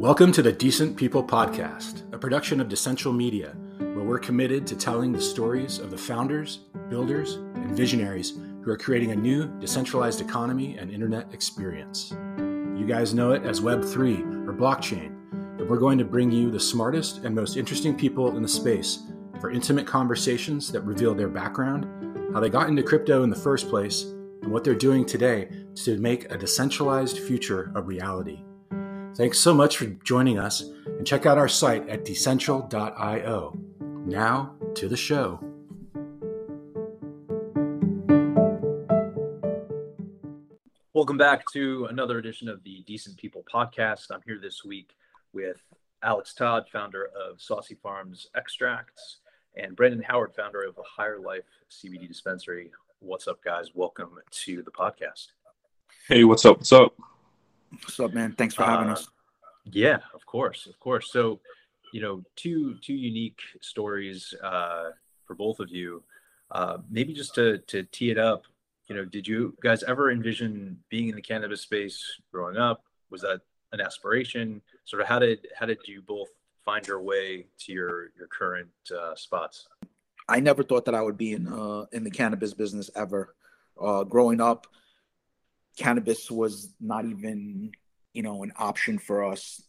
Welcome 0.00 0.32
to 0.32 0.40
the 0.40 0.50
Decent 0.50 0.96
People 0.96 1.22
Podcast, 1.22 2.10
a 2.14 2.18
production 2.18 2.58
of 2.58 2.68
Decentral 2.68 3.14
Media, 3.14 3.54
where 3.76 4.02
we're 4.02 4.18
committed 4.18 4.66
to 4.68 4.74
telling 4.74 5.12
the 5.12 5.20
stories 5.20 5.78
of 5.78 5.90
the 5.90 5.98
founders, 5.98 6.60
builders, 6.88 7.34
and 7.34 7.76
visionaries 7.76 8.30
who 8.62 8.70
are 8.70 8.78
creating 8.78 9.10
a 9.10 9.14
new 9.14 9.46
decentralized 9.60 10.22
economy 10.22 10.78
and 10.78 10.90
internet 10.90 11.34
experience. 11.34 12.12
You 12.38 12.86
guys 12.88 13.12
know 13.12 13.32
it 13.32 13.42
as 13.42 13.60
Web3 13.60 14.48
or 14.48 14.54
blockchain, 14.54 15.18
but 15.58 15.68
we're 15.68 15.76
going 15.76 15.98
to 15.98 16.04
bring 16.06 16.30
you 16.30 16.50
the 16.50 16.58
smartest 16.58 17.22
and 17.24 17.34
most 17.34 17.58
interesting 17.58 17.94
people 17.94 18.34
in 18.38 18.42
the 18.42 18.48
space 18.48 19.00
for 19.38 19.50
intimate 19.50 19.86
conversations 19.86 20.72
that 20.72 20.80
reveal 20.80 21.14
their 21.14 21.28
background, 21.28 22.32
how 22.32 22.40
they 22.40 22.48
got 22.48 22.70
into 22.70 22.82
crypto 22.82 23.22
in 23.22 23.28
the 23.28 23.36
first 23.36 23.68
place, 23.68 24.04
and 24.40 24.50
what 24.50 24.64
they're 24.64 24.74
doing 24.74 25.04
today 25.04 25.50
to 25.74 25.98
make 25.98 26.32
a 26.32 26.38
decentralized 26.38 27.18
future 27.18 27.70
a 27.74 27.82
reality. 27.82 28.42
Thanks 29.16 29.40
so 29.40 29.52
much 29.52 29.76
for 29.76 29.86
joining 29.86 30.38
us, 30.38 30.60
and 30.60 31.06
check 31.06 31.26
out 31.26 31.36
our 31.36 31.48
site 31.48 31.88
at 31.88 32.04
decentral.io. 32.04 33.58
Now 34.06 34.54
to 34.74 34.88
the 34.88 34.96
show. 34.96 35.40
Welcome 40.94 41.18
back 41.18 41.44
to 41.52 41.86
another 41.90 42.18
edition 42.18 42.48
of 42.48 42.62
the 42.62 42.84
Decent 42.86 43.16
People 43.16 43.44
podcast. 43.52 44.06
I'm 44.10 44.20
here 44.24 44.38
this 44.40 44.64
week 44.64 44.94
with 45.32 45.60
Alex 46.02 46.32
Todd, 46.32 46.66
founder 46.72 47.10
of 47.16 47.42
Saucy 47.42 47.74
Farms 47.82 48.28
Extracts, 48.36 49.18
and 49.56 49.74
Brandon 49.74 50.02
Howard, 50.02 50.34
founder 50.36 50.62
of 50.62 50.76
the 50.76 50.84
Higher 50.84 51.18
Life 51.18 51.44
CBD 51.68 52.06
Dispensary. 52.06 52.70
What's 53.00 53.26
up, 53.26 53.42
guys? 53.42 53.74
Welcome 53.74 54.18
to 54.30 54.62
the 54.62 54.70
podcast. 54.70 55.28
Hey, 56.08 56.22
what's 56.22 56.44
up? 56.44 56.58
What's 56.58 56.72
up? 56.72 56.94
What's 57.70 58.00
up, 58.00 58.12
man? 58.12 58.32
Thanks 58.32 58.54
for 58.54 58.64
having 58.64 58.88
uh, 58.88 58.92
us. 58.92 59.08
Yeah, 59.64 59.98
of 60.14 60.26
course, 60.26 60.66
of 60.66 60.78
course. 60.80 61.12
So, 61.12 61.40
you 61.92 62.00
know, 62.00 62.22
two 62.36 62.76
two 62.82 62.94
unique 62.94 63.40
stories 63.60 64.34
uh, 64.42 64.90
for 65.26 65.34
both 65.34 65.60
of 65.60 65.70
you. 65.70 66.02
Uh, 66.50 66.78
maybe 66.90 67.12
just 67.12 67.34
to 67.36 67.58
to 67.68 67.84
tee 67.84 68.10
it 68.10 68.18
up, 68.18 68.44
you 68.88 68.96
know, 68.96 69.04
did 69.04 69.26
you 69.26 69.56
guys 69.62 69.82
ever 69.84 70.10
envision 70.10 70.78
being 70.88 71.08
in 71.08 71.14
the 71.14 71.22
cannabis 71.22 71.62
space 71.62 72.04
growing 72.32 72.56
up? 72.56 72.82
Was 73.10 73.22
that 73.22 73.40
an 73.72 73.80
aspiration? 73.80 74.60
Sort 74.84 75.02
of 75.02 75.08
how 75.08 75.20
did 75.20 75.46
how 75.56 75.66
did 75.66 75.78
you 75.86 76.02
both 76.02 76.28
find 76.64 76.86
your 76.86 77.00
way 77.00 77.46
to 77.60 77.72
your 77.72 78.10
your 78.18 78.26
current 78.26 78.68
uh, 78.96 79.14
spots? 79.14 79.68
I 80.28 80.40
never 80.40 80.62
thought 80.62 80.84
that 80.86 80.94
I 80.94 81.02
would 81.02 81.18
be 81.18 81.34
in 81.34 81.46
uh, 81.46 81.86
in 81.92 82.02
the 82.02 82.10
cannabis 82.10 82.52
business 82.52 82.90
ever. 82.96 83.34
Uh, 83.80 84.04
growing 84.04 84.40
up, 84.40 84.66
cannabis 85.76 86.30
was 86.30 86.74
not 86.80 87.04
even 87.04 87.72
you 88.12 88.22
know 88.22 88.42
an 88.42 88.52
option 88.58 88.98
for 88.98 89.24
us 89.24 89.62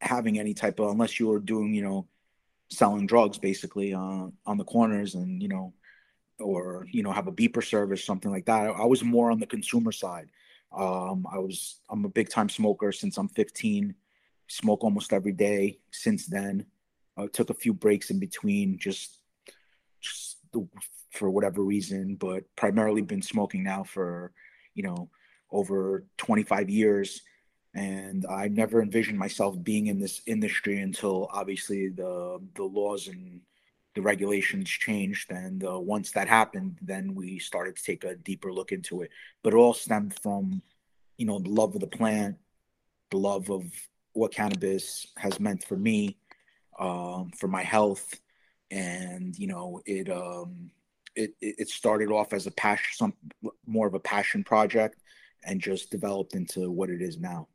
having 0.00 0.38
any 0.38 0.54
type 0.54 0.78
of 0.80 0.90
unless 0.90 1.18
you 1.18 1.28
were 1.28 1.38
doing 1.38 1.74
you 1.74 1.82
know 1.82 2.06
selling 2.70 3.06
drugs 3.06 3.38
basically 3.38 3.94
uh, 3.94 4.26
on 4.46 4.58
the 4.58 4.64
corners 4.64 5.14
and 5.14 5.42
you 5.42 5.48
know 5.48 5.72
or 6.40 6.86
you 6.90 7.02
know 7.02 7.12
have 7.12 7.28
a 7.28 7.32
beeper 7.32 7.64
service 7.64 8.04
something 8.04 8.30
like 8.30 8.46
that. 8.46 8.70
I 8.70 8.84
was 8.84 9.04
more 9.04 9.30
on 9.30 9.38
the 9.38 9.46
consumer 9.46 9.92
side. 9.92 10.28
Um, 10.76 11.24
i 11.32 11.38
was 11.38 11.80
i'm 11.88 12.04
a 12.04 12.08
big 12.08 12.28
time 12.28 12.48
smoker 12.48 12.90
since 12.90 13.16
i'm 13.16 13.28
15 13.28 13.94
smoke 14.48 14.82
almost 14.82 15.12
every 15.12 15.32
day 15.32 15.78
since 15.92 16.26
then. 16.26 16.66
I 17.16 17.28
took 17.28 17.50
a 17.50 17.54
few 17.54 17.72
breaks 17.72 18.10
in 18.10 18.18
between 18.18 18.78
just 18.78 19.20
just 20.00 20.38
for 21.12 21.30
whatever 21.30 21.62
reason 21.62 22.16
but 22.16 22.42
primarily 22.56 23.02
been 23.02 23.22
smoking 23.22 23.62
now 23.62 23.84
for 23.84 24.32
you 24.74 24.82
know 24.82 25.08
over 25.54 26.04
25 26.18 26.68
years 26.68 27.22
and 27.74 28.24
I 28.26 28.48
never 28.48 28.80
envisioned 28.80 29.18
myself 29.18 29.60
being 29.62 29.88
in 29.88 29.98
this 29.98 30.20
industry 30.26 30.80
until 30.80 31.28
obviously 31.32 31.88
the 31.88 32.40
the 32.54 32.62
laws 32.62 33.08
and 33.08 33.40
the 33.94 34.02
regulations 34.02 34.68
changed. 34.68 35.30
And 35.30 35.64
uh, 35.64 35.78
once 35.78 36.12
that 36.12 36.28
happened, 36.28 36.78
then 36.82 37.14
we 37.14 37.38
started 37.38 37.76
to 37.76 37.82
take 37.82 38.04
a 38.04 38.14
deeper 38.16 38.52
look 38.52 38.72
into 38.72 39.02
it. 39.02 39.10
But 39.42 39.54
it 39.54 39.56
all 39.56 39.74
stemmed 39.74 40.18
from, 40.20 40.62
you 41.16 41.26
know, 41.26 41.38
the 41.38 41.50
love 41.50 41.74
of 41.74 41.80
the 41.80 41.86
plant, 41.86 42.36
the 43.10 43.18
love 43.18 43.50
of 43.50 43.64
what 44.12 44.32
cannabis 44.32 45.06
has 45.16 45.40
meant 45.40 45.64
for 45.64 45.76
me, 45.76 46.16
um, 46.78 47.30
for 47.36 47.48
my 47.48 47.62
health, 47.62 48.20
and 48.70 49.36
you 49.36 49.48
know, 49.48 49.80
it 49.84 50.08
um, 50.10 50.70
it 51.16 51.34
it 51.40 51.68
started 51.68 52.10
off 52.10 52.32
as 52.32 52.46
a 52.46 52.52
passion, 52.52 52.86
some 52.92 53.14
more 53.66 53.88
of 53.88 53.94
a 53.94 54.00
passion 54.00 54.44
project, 54.44 55.00
and 55.44 55.60
just 55.60 55.90
developed 55.90 56.34
into 56.34 56.70
what 56.70 56.90
it 56.90 57.02
is 57.02 57.18
now. 57.18 57.48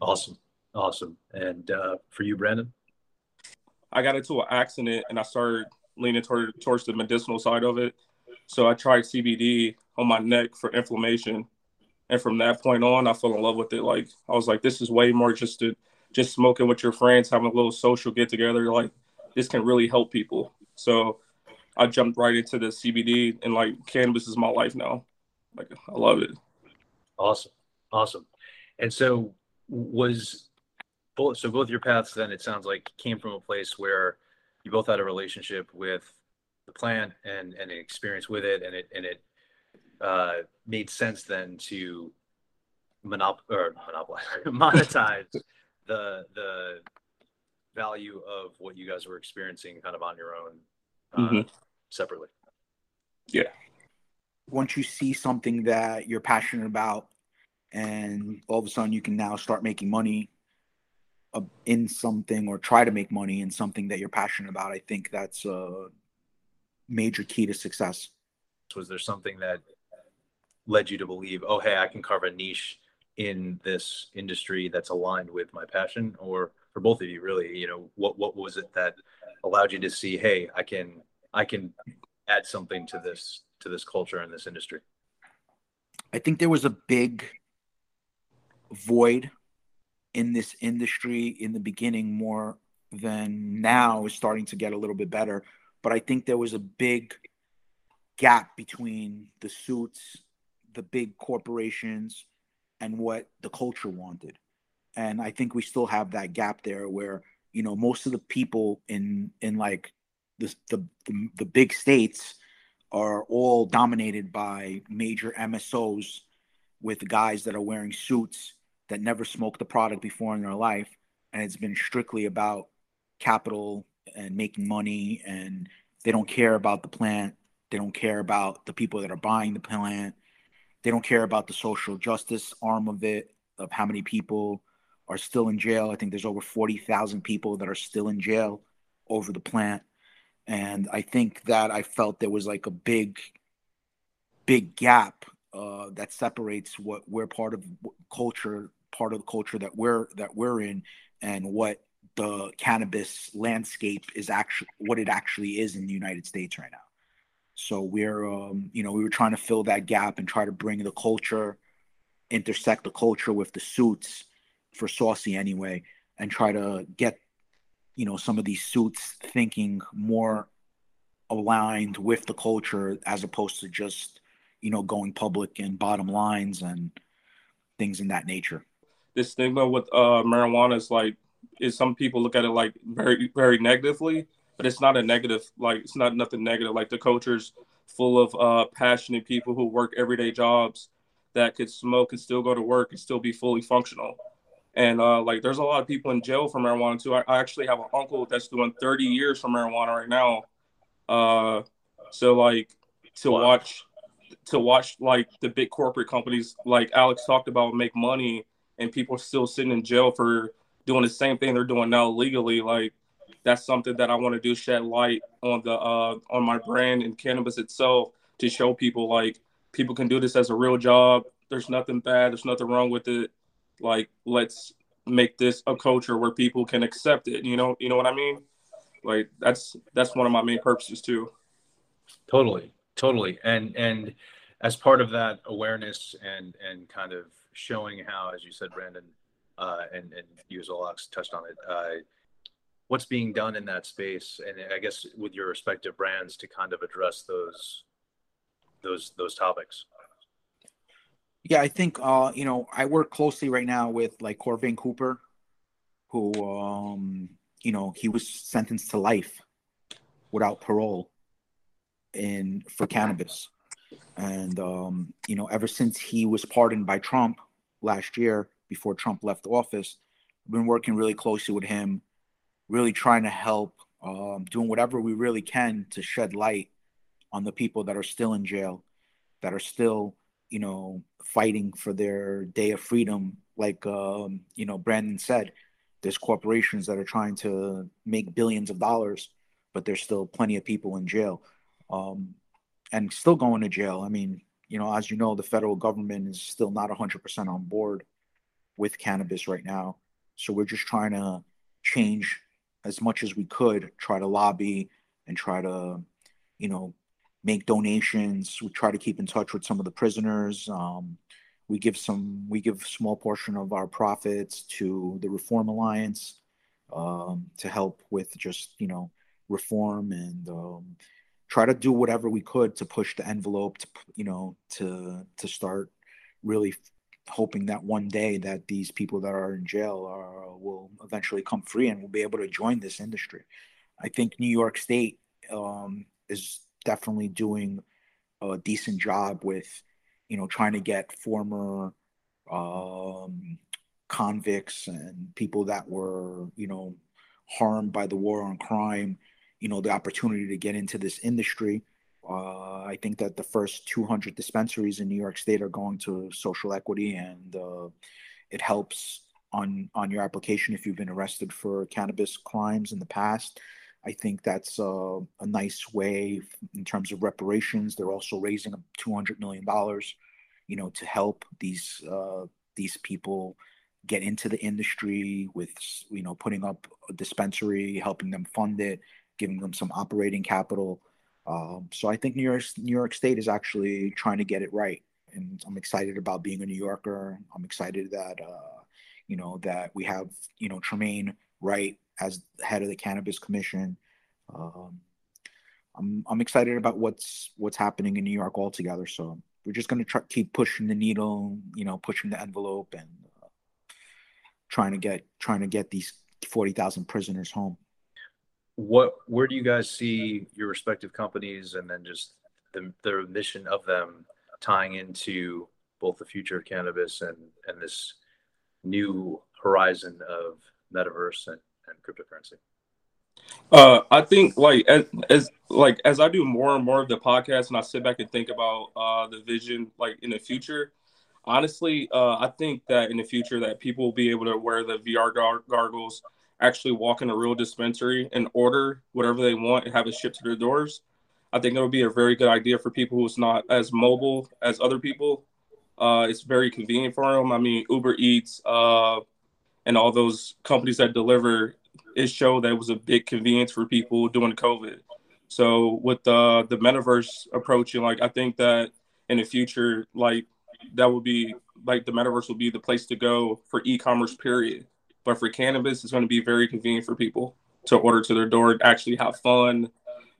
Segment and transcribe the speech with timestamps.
[0.00, 0.38] Awesome.
[0.74, 1.16] Awesome.
[1.32, 2.72] And uh, for you, Brandon?
[3.92, 7.78] I got into an accident and I started leaning toward, towards the medicinal side of
[7.78, 7.94] it.
[8.46, 11.46] So I tried CBD on my neck for inflammation.
[12.10, 13.82] And from that point on, I fell in love with it.
[13.82, 15.74] Like I was like, this is way more just to
[16.12, 18.72] just smoking with your friends, having a little social get together.
[18.72, 18.90] Like
[19.34, 20.52] this can really help people.
[20.74, 21.20] So
[21.76, 25.04] I jumped right into the CBD and like cannabis is my life now.
[25.56, 26.30] Like I love it.
[27.18, 27.52] Awesome.
[27.92, 28.26] Awesome.
[28.78, 29.34] And so
[29.68, 30.48] was
[31.16, 34.16] both so both your paths then it sounds like came from a place where
[34.64, 36.10] you both had a relationship with
[36.66, 39.22] the plant and and an experience with it and it and it
[40.00, 40.34] uh,
[40.66, 42.10] made sense then to
[43.04, 45.26] monop or monopolize monetize
[45.86, 46.78] the the
[47.74, 50.52] value of what you guys were experiencing kind of on your own
[51.14, 51.48] uh, mm-hmm.
[51.90, 52.28] separately
[53.26, 53.42] yeah
[54.50, 57.08] once you see something that you're passionate about
[57.72, 60.30] and all of a sudden you can now start making money
[61.34, 64.78] uh, in something or try to make money in something that you're passionate about i
[64.78, 65.88] think that's a
[66.88, 68.08] major key to success.
[68.74, 69.60] Was there something that
[70.66, 72.78] led you to believe oh hey i can carve a niche
[73.16, 77.66] in this industry that's aligned with my passion or for both of you really you
[77.66, 78.94] know what what was it that
[79.44, 81.00] allowed you to see hey i can
[81.32, 81.72] i can
[82.28, 84.80] add something to this to this culture and this industry
[86.12, 87.24] i think there was a big
[88.72, 89.30] void
[90.14, 92.58] in this industry in the beginning more
[92.92, 95.42] than now is starting to get a little bit better.
[95.82, 97.14] But I think there was a big
[98.16, 100.18] gap between the suits,
[100.74, 102.24] the big corporations,
[102.80, 104.38] and what the culture wanted.
[104.96, 107.22] And I think we still have that gap there where,
[107.52, 109.92] you know, most of the people in in like
[110.38, 112.34] the the, the, the big states
[112.90, 116.20] are all dominated by major MSOs
[116.80, 118.54] with guys that are wearing suits
[118.88, 120.88] that never smoked the product before in their life.
[121.32, 122.68] And it's been strictly about
[123.18, 123.86] capital
[124.16, 125.22] and making money.
[125.26, 125.68] And
[126.04, 127.34] they don't care about the plant.
[127.70, 130.14] They don't care about the people that are buying the plant.
[130.82, 134.62] They don't care about the social justice arm of it of how many people
[135.08, 135.90] are still in jail.
[135.90, 138.62] I think there's over 40,000 people that are still in jail
[139.10, 139.82] over the plant
[140.48, 143.20] and i think that i felt there was like a big
[144.46, 145.24] big gap
[145.54, 147.64] uh, that separates what we're part of
[148.12, 150.82] culture part of the culture that we're that we're in
[151.22, 151.80] and what
[152.16, 156.78] the cannabis landscape is actually what it actually is in the United States right now.
[157.54, 160.52] So we're um, you know we were trying to fill that gap and try to
[160.52, 161.58] bring the culture,
[162.30, 164.24] intersect the culture with the suits
[164.74, 165.82] for Saucy anyway,
[166.18, 167.18] and try to get
[167.98, 170.46] you know some of these suits thinking more
[171.30, 174.20] aligned with the culture as opposed to just
[174.60, 176.92] you know going public and bottom lines and
[177.78, 178.64] things in that nature.
[179.14, 181.16] The stigma with uh, marijuana is like
[181.60, 185.50] is some people look at it like very very negatively but it's not a negative
[185.58, 186.74] like it's not nothing negative.
[186.74, 187.52] Like the culture's
[187.86, 190.88] full of uh, passionate people who work everyday jobs
[191.34, 194.16] that could smoke and still go to work and still be fully functional
[194.74, 197.14] and uh, like there's a lot of people in jail for marijuana too.
[197.14, 200.42] I, I actually have an uncle that's doing 30 years for marijuana right now.
[201.08, 201.62] Uh,
[202.10, 202.70] so like
[203.16, 203.42] to wow.
[203.42, 203.84] watch
[204.46, 208.44] to watch like the big corporate companies like Alex talked about make money
[208.78, 210.52] and people still sitting in jail for
[210.86, 212.92] doing the same thing they're doing now legally like
[213.44, 217.02] that's something that I want to do shed light on the uh on my brand
[217.02, 219.40] and cannabis itself to show people like
[219.72, 221.24] people can do this as a real job.
[221.50, 223.30] There's nothing bad there's nothing wrong with it
[223.80, 224.72] like let's
[225.06, 228.14] make this a culture where people can accept it you know you know what I
[228.14, 228.42] mean?
[229.04, 231.30] Like that's that's one of my main purposes too.
[232.30, 233.38] Totally totally.
[233.44, 234.14] And and
[234.60, 239.04] as part of that awareness and and kind of showing how as you said brandon
[239.56, 240.68] uh, and and you as
[241.12, 242.02] touched on it uh,
[242.88, 246.72] what's being done in that space and i guess with your respective brands to kind
[246.72, 247.84] of address those
[248.82, 249.86] those those topics
[251.48, 255.20] yeah i think uh you know i work closely right now with like Corvain Cooper
[256.08, 257.28] who um
[257.62, 259.40] you know, he was sentenced to life
[260.30, 261.10] without parole
[262.14, 263.48] in for cannabis.
[264.16, 267.38] And um, you know, ever since he was pardoned by Trump
[267.82, 269.96] last year, before Trump left office,
[270.46, 272.02] I've been working really closely with him,
[272.68, 276.68] really trying to help, um, doing whatever we really can to shed light
[277.32, 278.84] on the people that are still in jail,
[279.42, 280.16] that are still,
[280.50, 283.38] you know, fighting for their day of freedom.
[283.56, 285.52] Like um, you know, Brandon said,
[286.02, 289.30] there's corporations that are trying to make billions of dollars,
[289.74, 291.42] but there's still plenty of people in jail,
[291.90, 292.34] um,
[292.92, 294.02] and still going to jail.
[294.04, 297.64] I mean, you know, as you know, the federal government is still not 100% on
[297.64, 298.04] board
[298.76, 299.96] with cannabis right now.
[300.36, 301.42] So we're just trying to
[301.82, 302.40] change
[302.84, 304.88] as much as we could, try to lobby
[305.26, 306.00] and try to,
[306.58, 306.94] you know,
[307.48, 308.60] make donations.
[308.60, 310.68] We try to keep in touch with some of the prisoners.
[310.68, 311.16] Um,
[311.68, 316.22] we give some we give small portion of our profits to the reform alliance
[316.92, 319.10] um, to help with just you know
[319.48, 320.84] reform and um,
[321.54, 325.48] try to do whatever we could to push the envelope to you know to to
[325.48, 325.90] start
[326.42, 326.74] really
[327.28, 331.62] hoping that one day that these people that are in jail are, will eventually come
[331.62, 333.42] free and will be able to join this industry
[334.02, 335.18] i think new york state
[335.52, 336.60] um, is
[336.90, 337.70] definitely doing
[338.40, 339.82] a decent job with
[340.28, 341.92] you know, trying to get former
[342.50, 343.58] um,
[344.08, 346.94] convicts and people that were, you know,
[347.46, 349.18] harmed by the war on crime,
[349.60, 351.82] you know, the opportunity to get into this industry.
[352.28, 356.30] Uh, I think that the first 200 dispensaries in New York State are going to
[356.32, 357.88] social equity, and uh,
[358.50, 363.06] it helps on on your application if you've been arrested for cannabis crimes in the
[363.06, 363.60] past.
[364.06, 366.40] I think that's uh, a nice way
[366.74, 367.94] in terms of reparations.
[367.94, 370.14] They're also raising two hundred million dollars,
[370.66, 373.56] you know, to help these uh, these people
[374.06, 375.70] get into the industry with
[376.10, 379.00] you know putting up a dispensary, helping them fund it,
[379.38, 381.00] giving them some operating capital.
[381.46, 384.72] Um, so I think New York New York State is actually trying to get it
[384.72, 385.02] right,
[385.32, 387.38] and I'm excited about being a New Yorker.
[387.54, 388.82] I'm excited that uh,
[389.26, 390.28] you know that we have
[390.58, 393.96] you know Tremaine Wright as head of the Cannabis Commission.
[394.54, 395.00] Um,
[395.96, 399.06] I'm I'm excited about what's what's happening in New York altogether.
[399.06, 402.94] So we're just going to try keep pushing the needle, you know, pushing the envelope,
[402.96, 403.08] and
[403.42, 403.46] uh,
[404.68, 406.12] trying to get trying to get these
[406.48, 407.76] forty thousand prisoners home.
[408.76, 412.32] What where do you guys see your respective companies, and then just
[412.72, 414.24] the the mission of them
[414.60, 415.68] tying into
[416.00, 418.14] both the future of cannabis and and this
[418.84, 420.58] new horizon of
[420.94, 421.58] metaverse and,
[421.88, 422.54] and cryptocurrency?
[423.70, 427.18] Uh, I think like as, as like as I do more and more of the
[427.18, 430.92] podcast, and I sit back and think about uh, the vision like in the future.
[431.44, 434.84] Honestly, uh, I think that in the future that people will be able to wear
[434.84, 436.22] the VR gar- gargles,
[436.60, 440.36] actually walk in a real dispensary and order whatever they want and have it shipped
[440.36, 441.02] to their doors.
[441.52, 444.48] I think it would be a very good idea for people who's not as mobile
[444.60, 445.44] as other people.
[445.96, 447.52] Uh, it's very convenient for them.
[447.52, 449.20] I mean, Uber Eats uh,
[449.88, 451.74] and all those companies that deliver,
[452.14, 454.98] it showed that it was a big convenience for people during COVID.
[455.48, 458.90] So with the the metaverse approaching, like I think that
[459.30, 460.44] in the future, like
[460.94, 461.54] that will be
[461.86, 464.36] like the metaverse will be the place to go for e-commerce.
[464.36, 464.86] Period.
[465.24, 468.48] But for cannabis, it's going to be very convenient for people to order to their
[468.48, 469.90] door, actually have fun,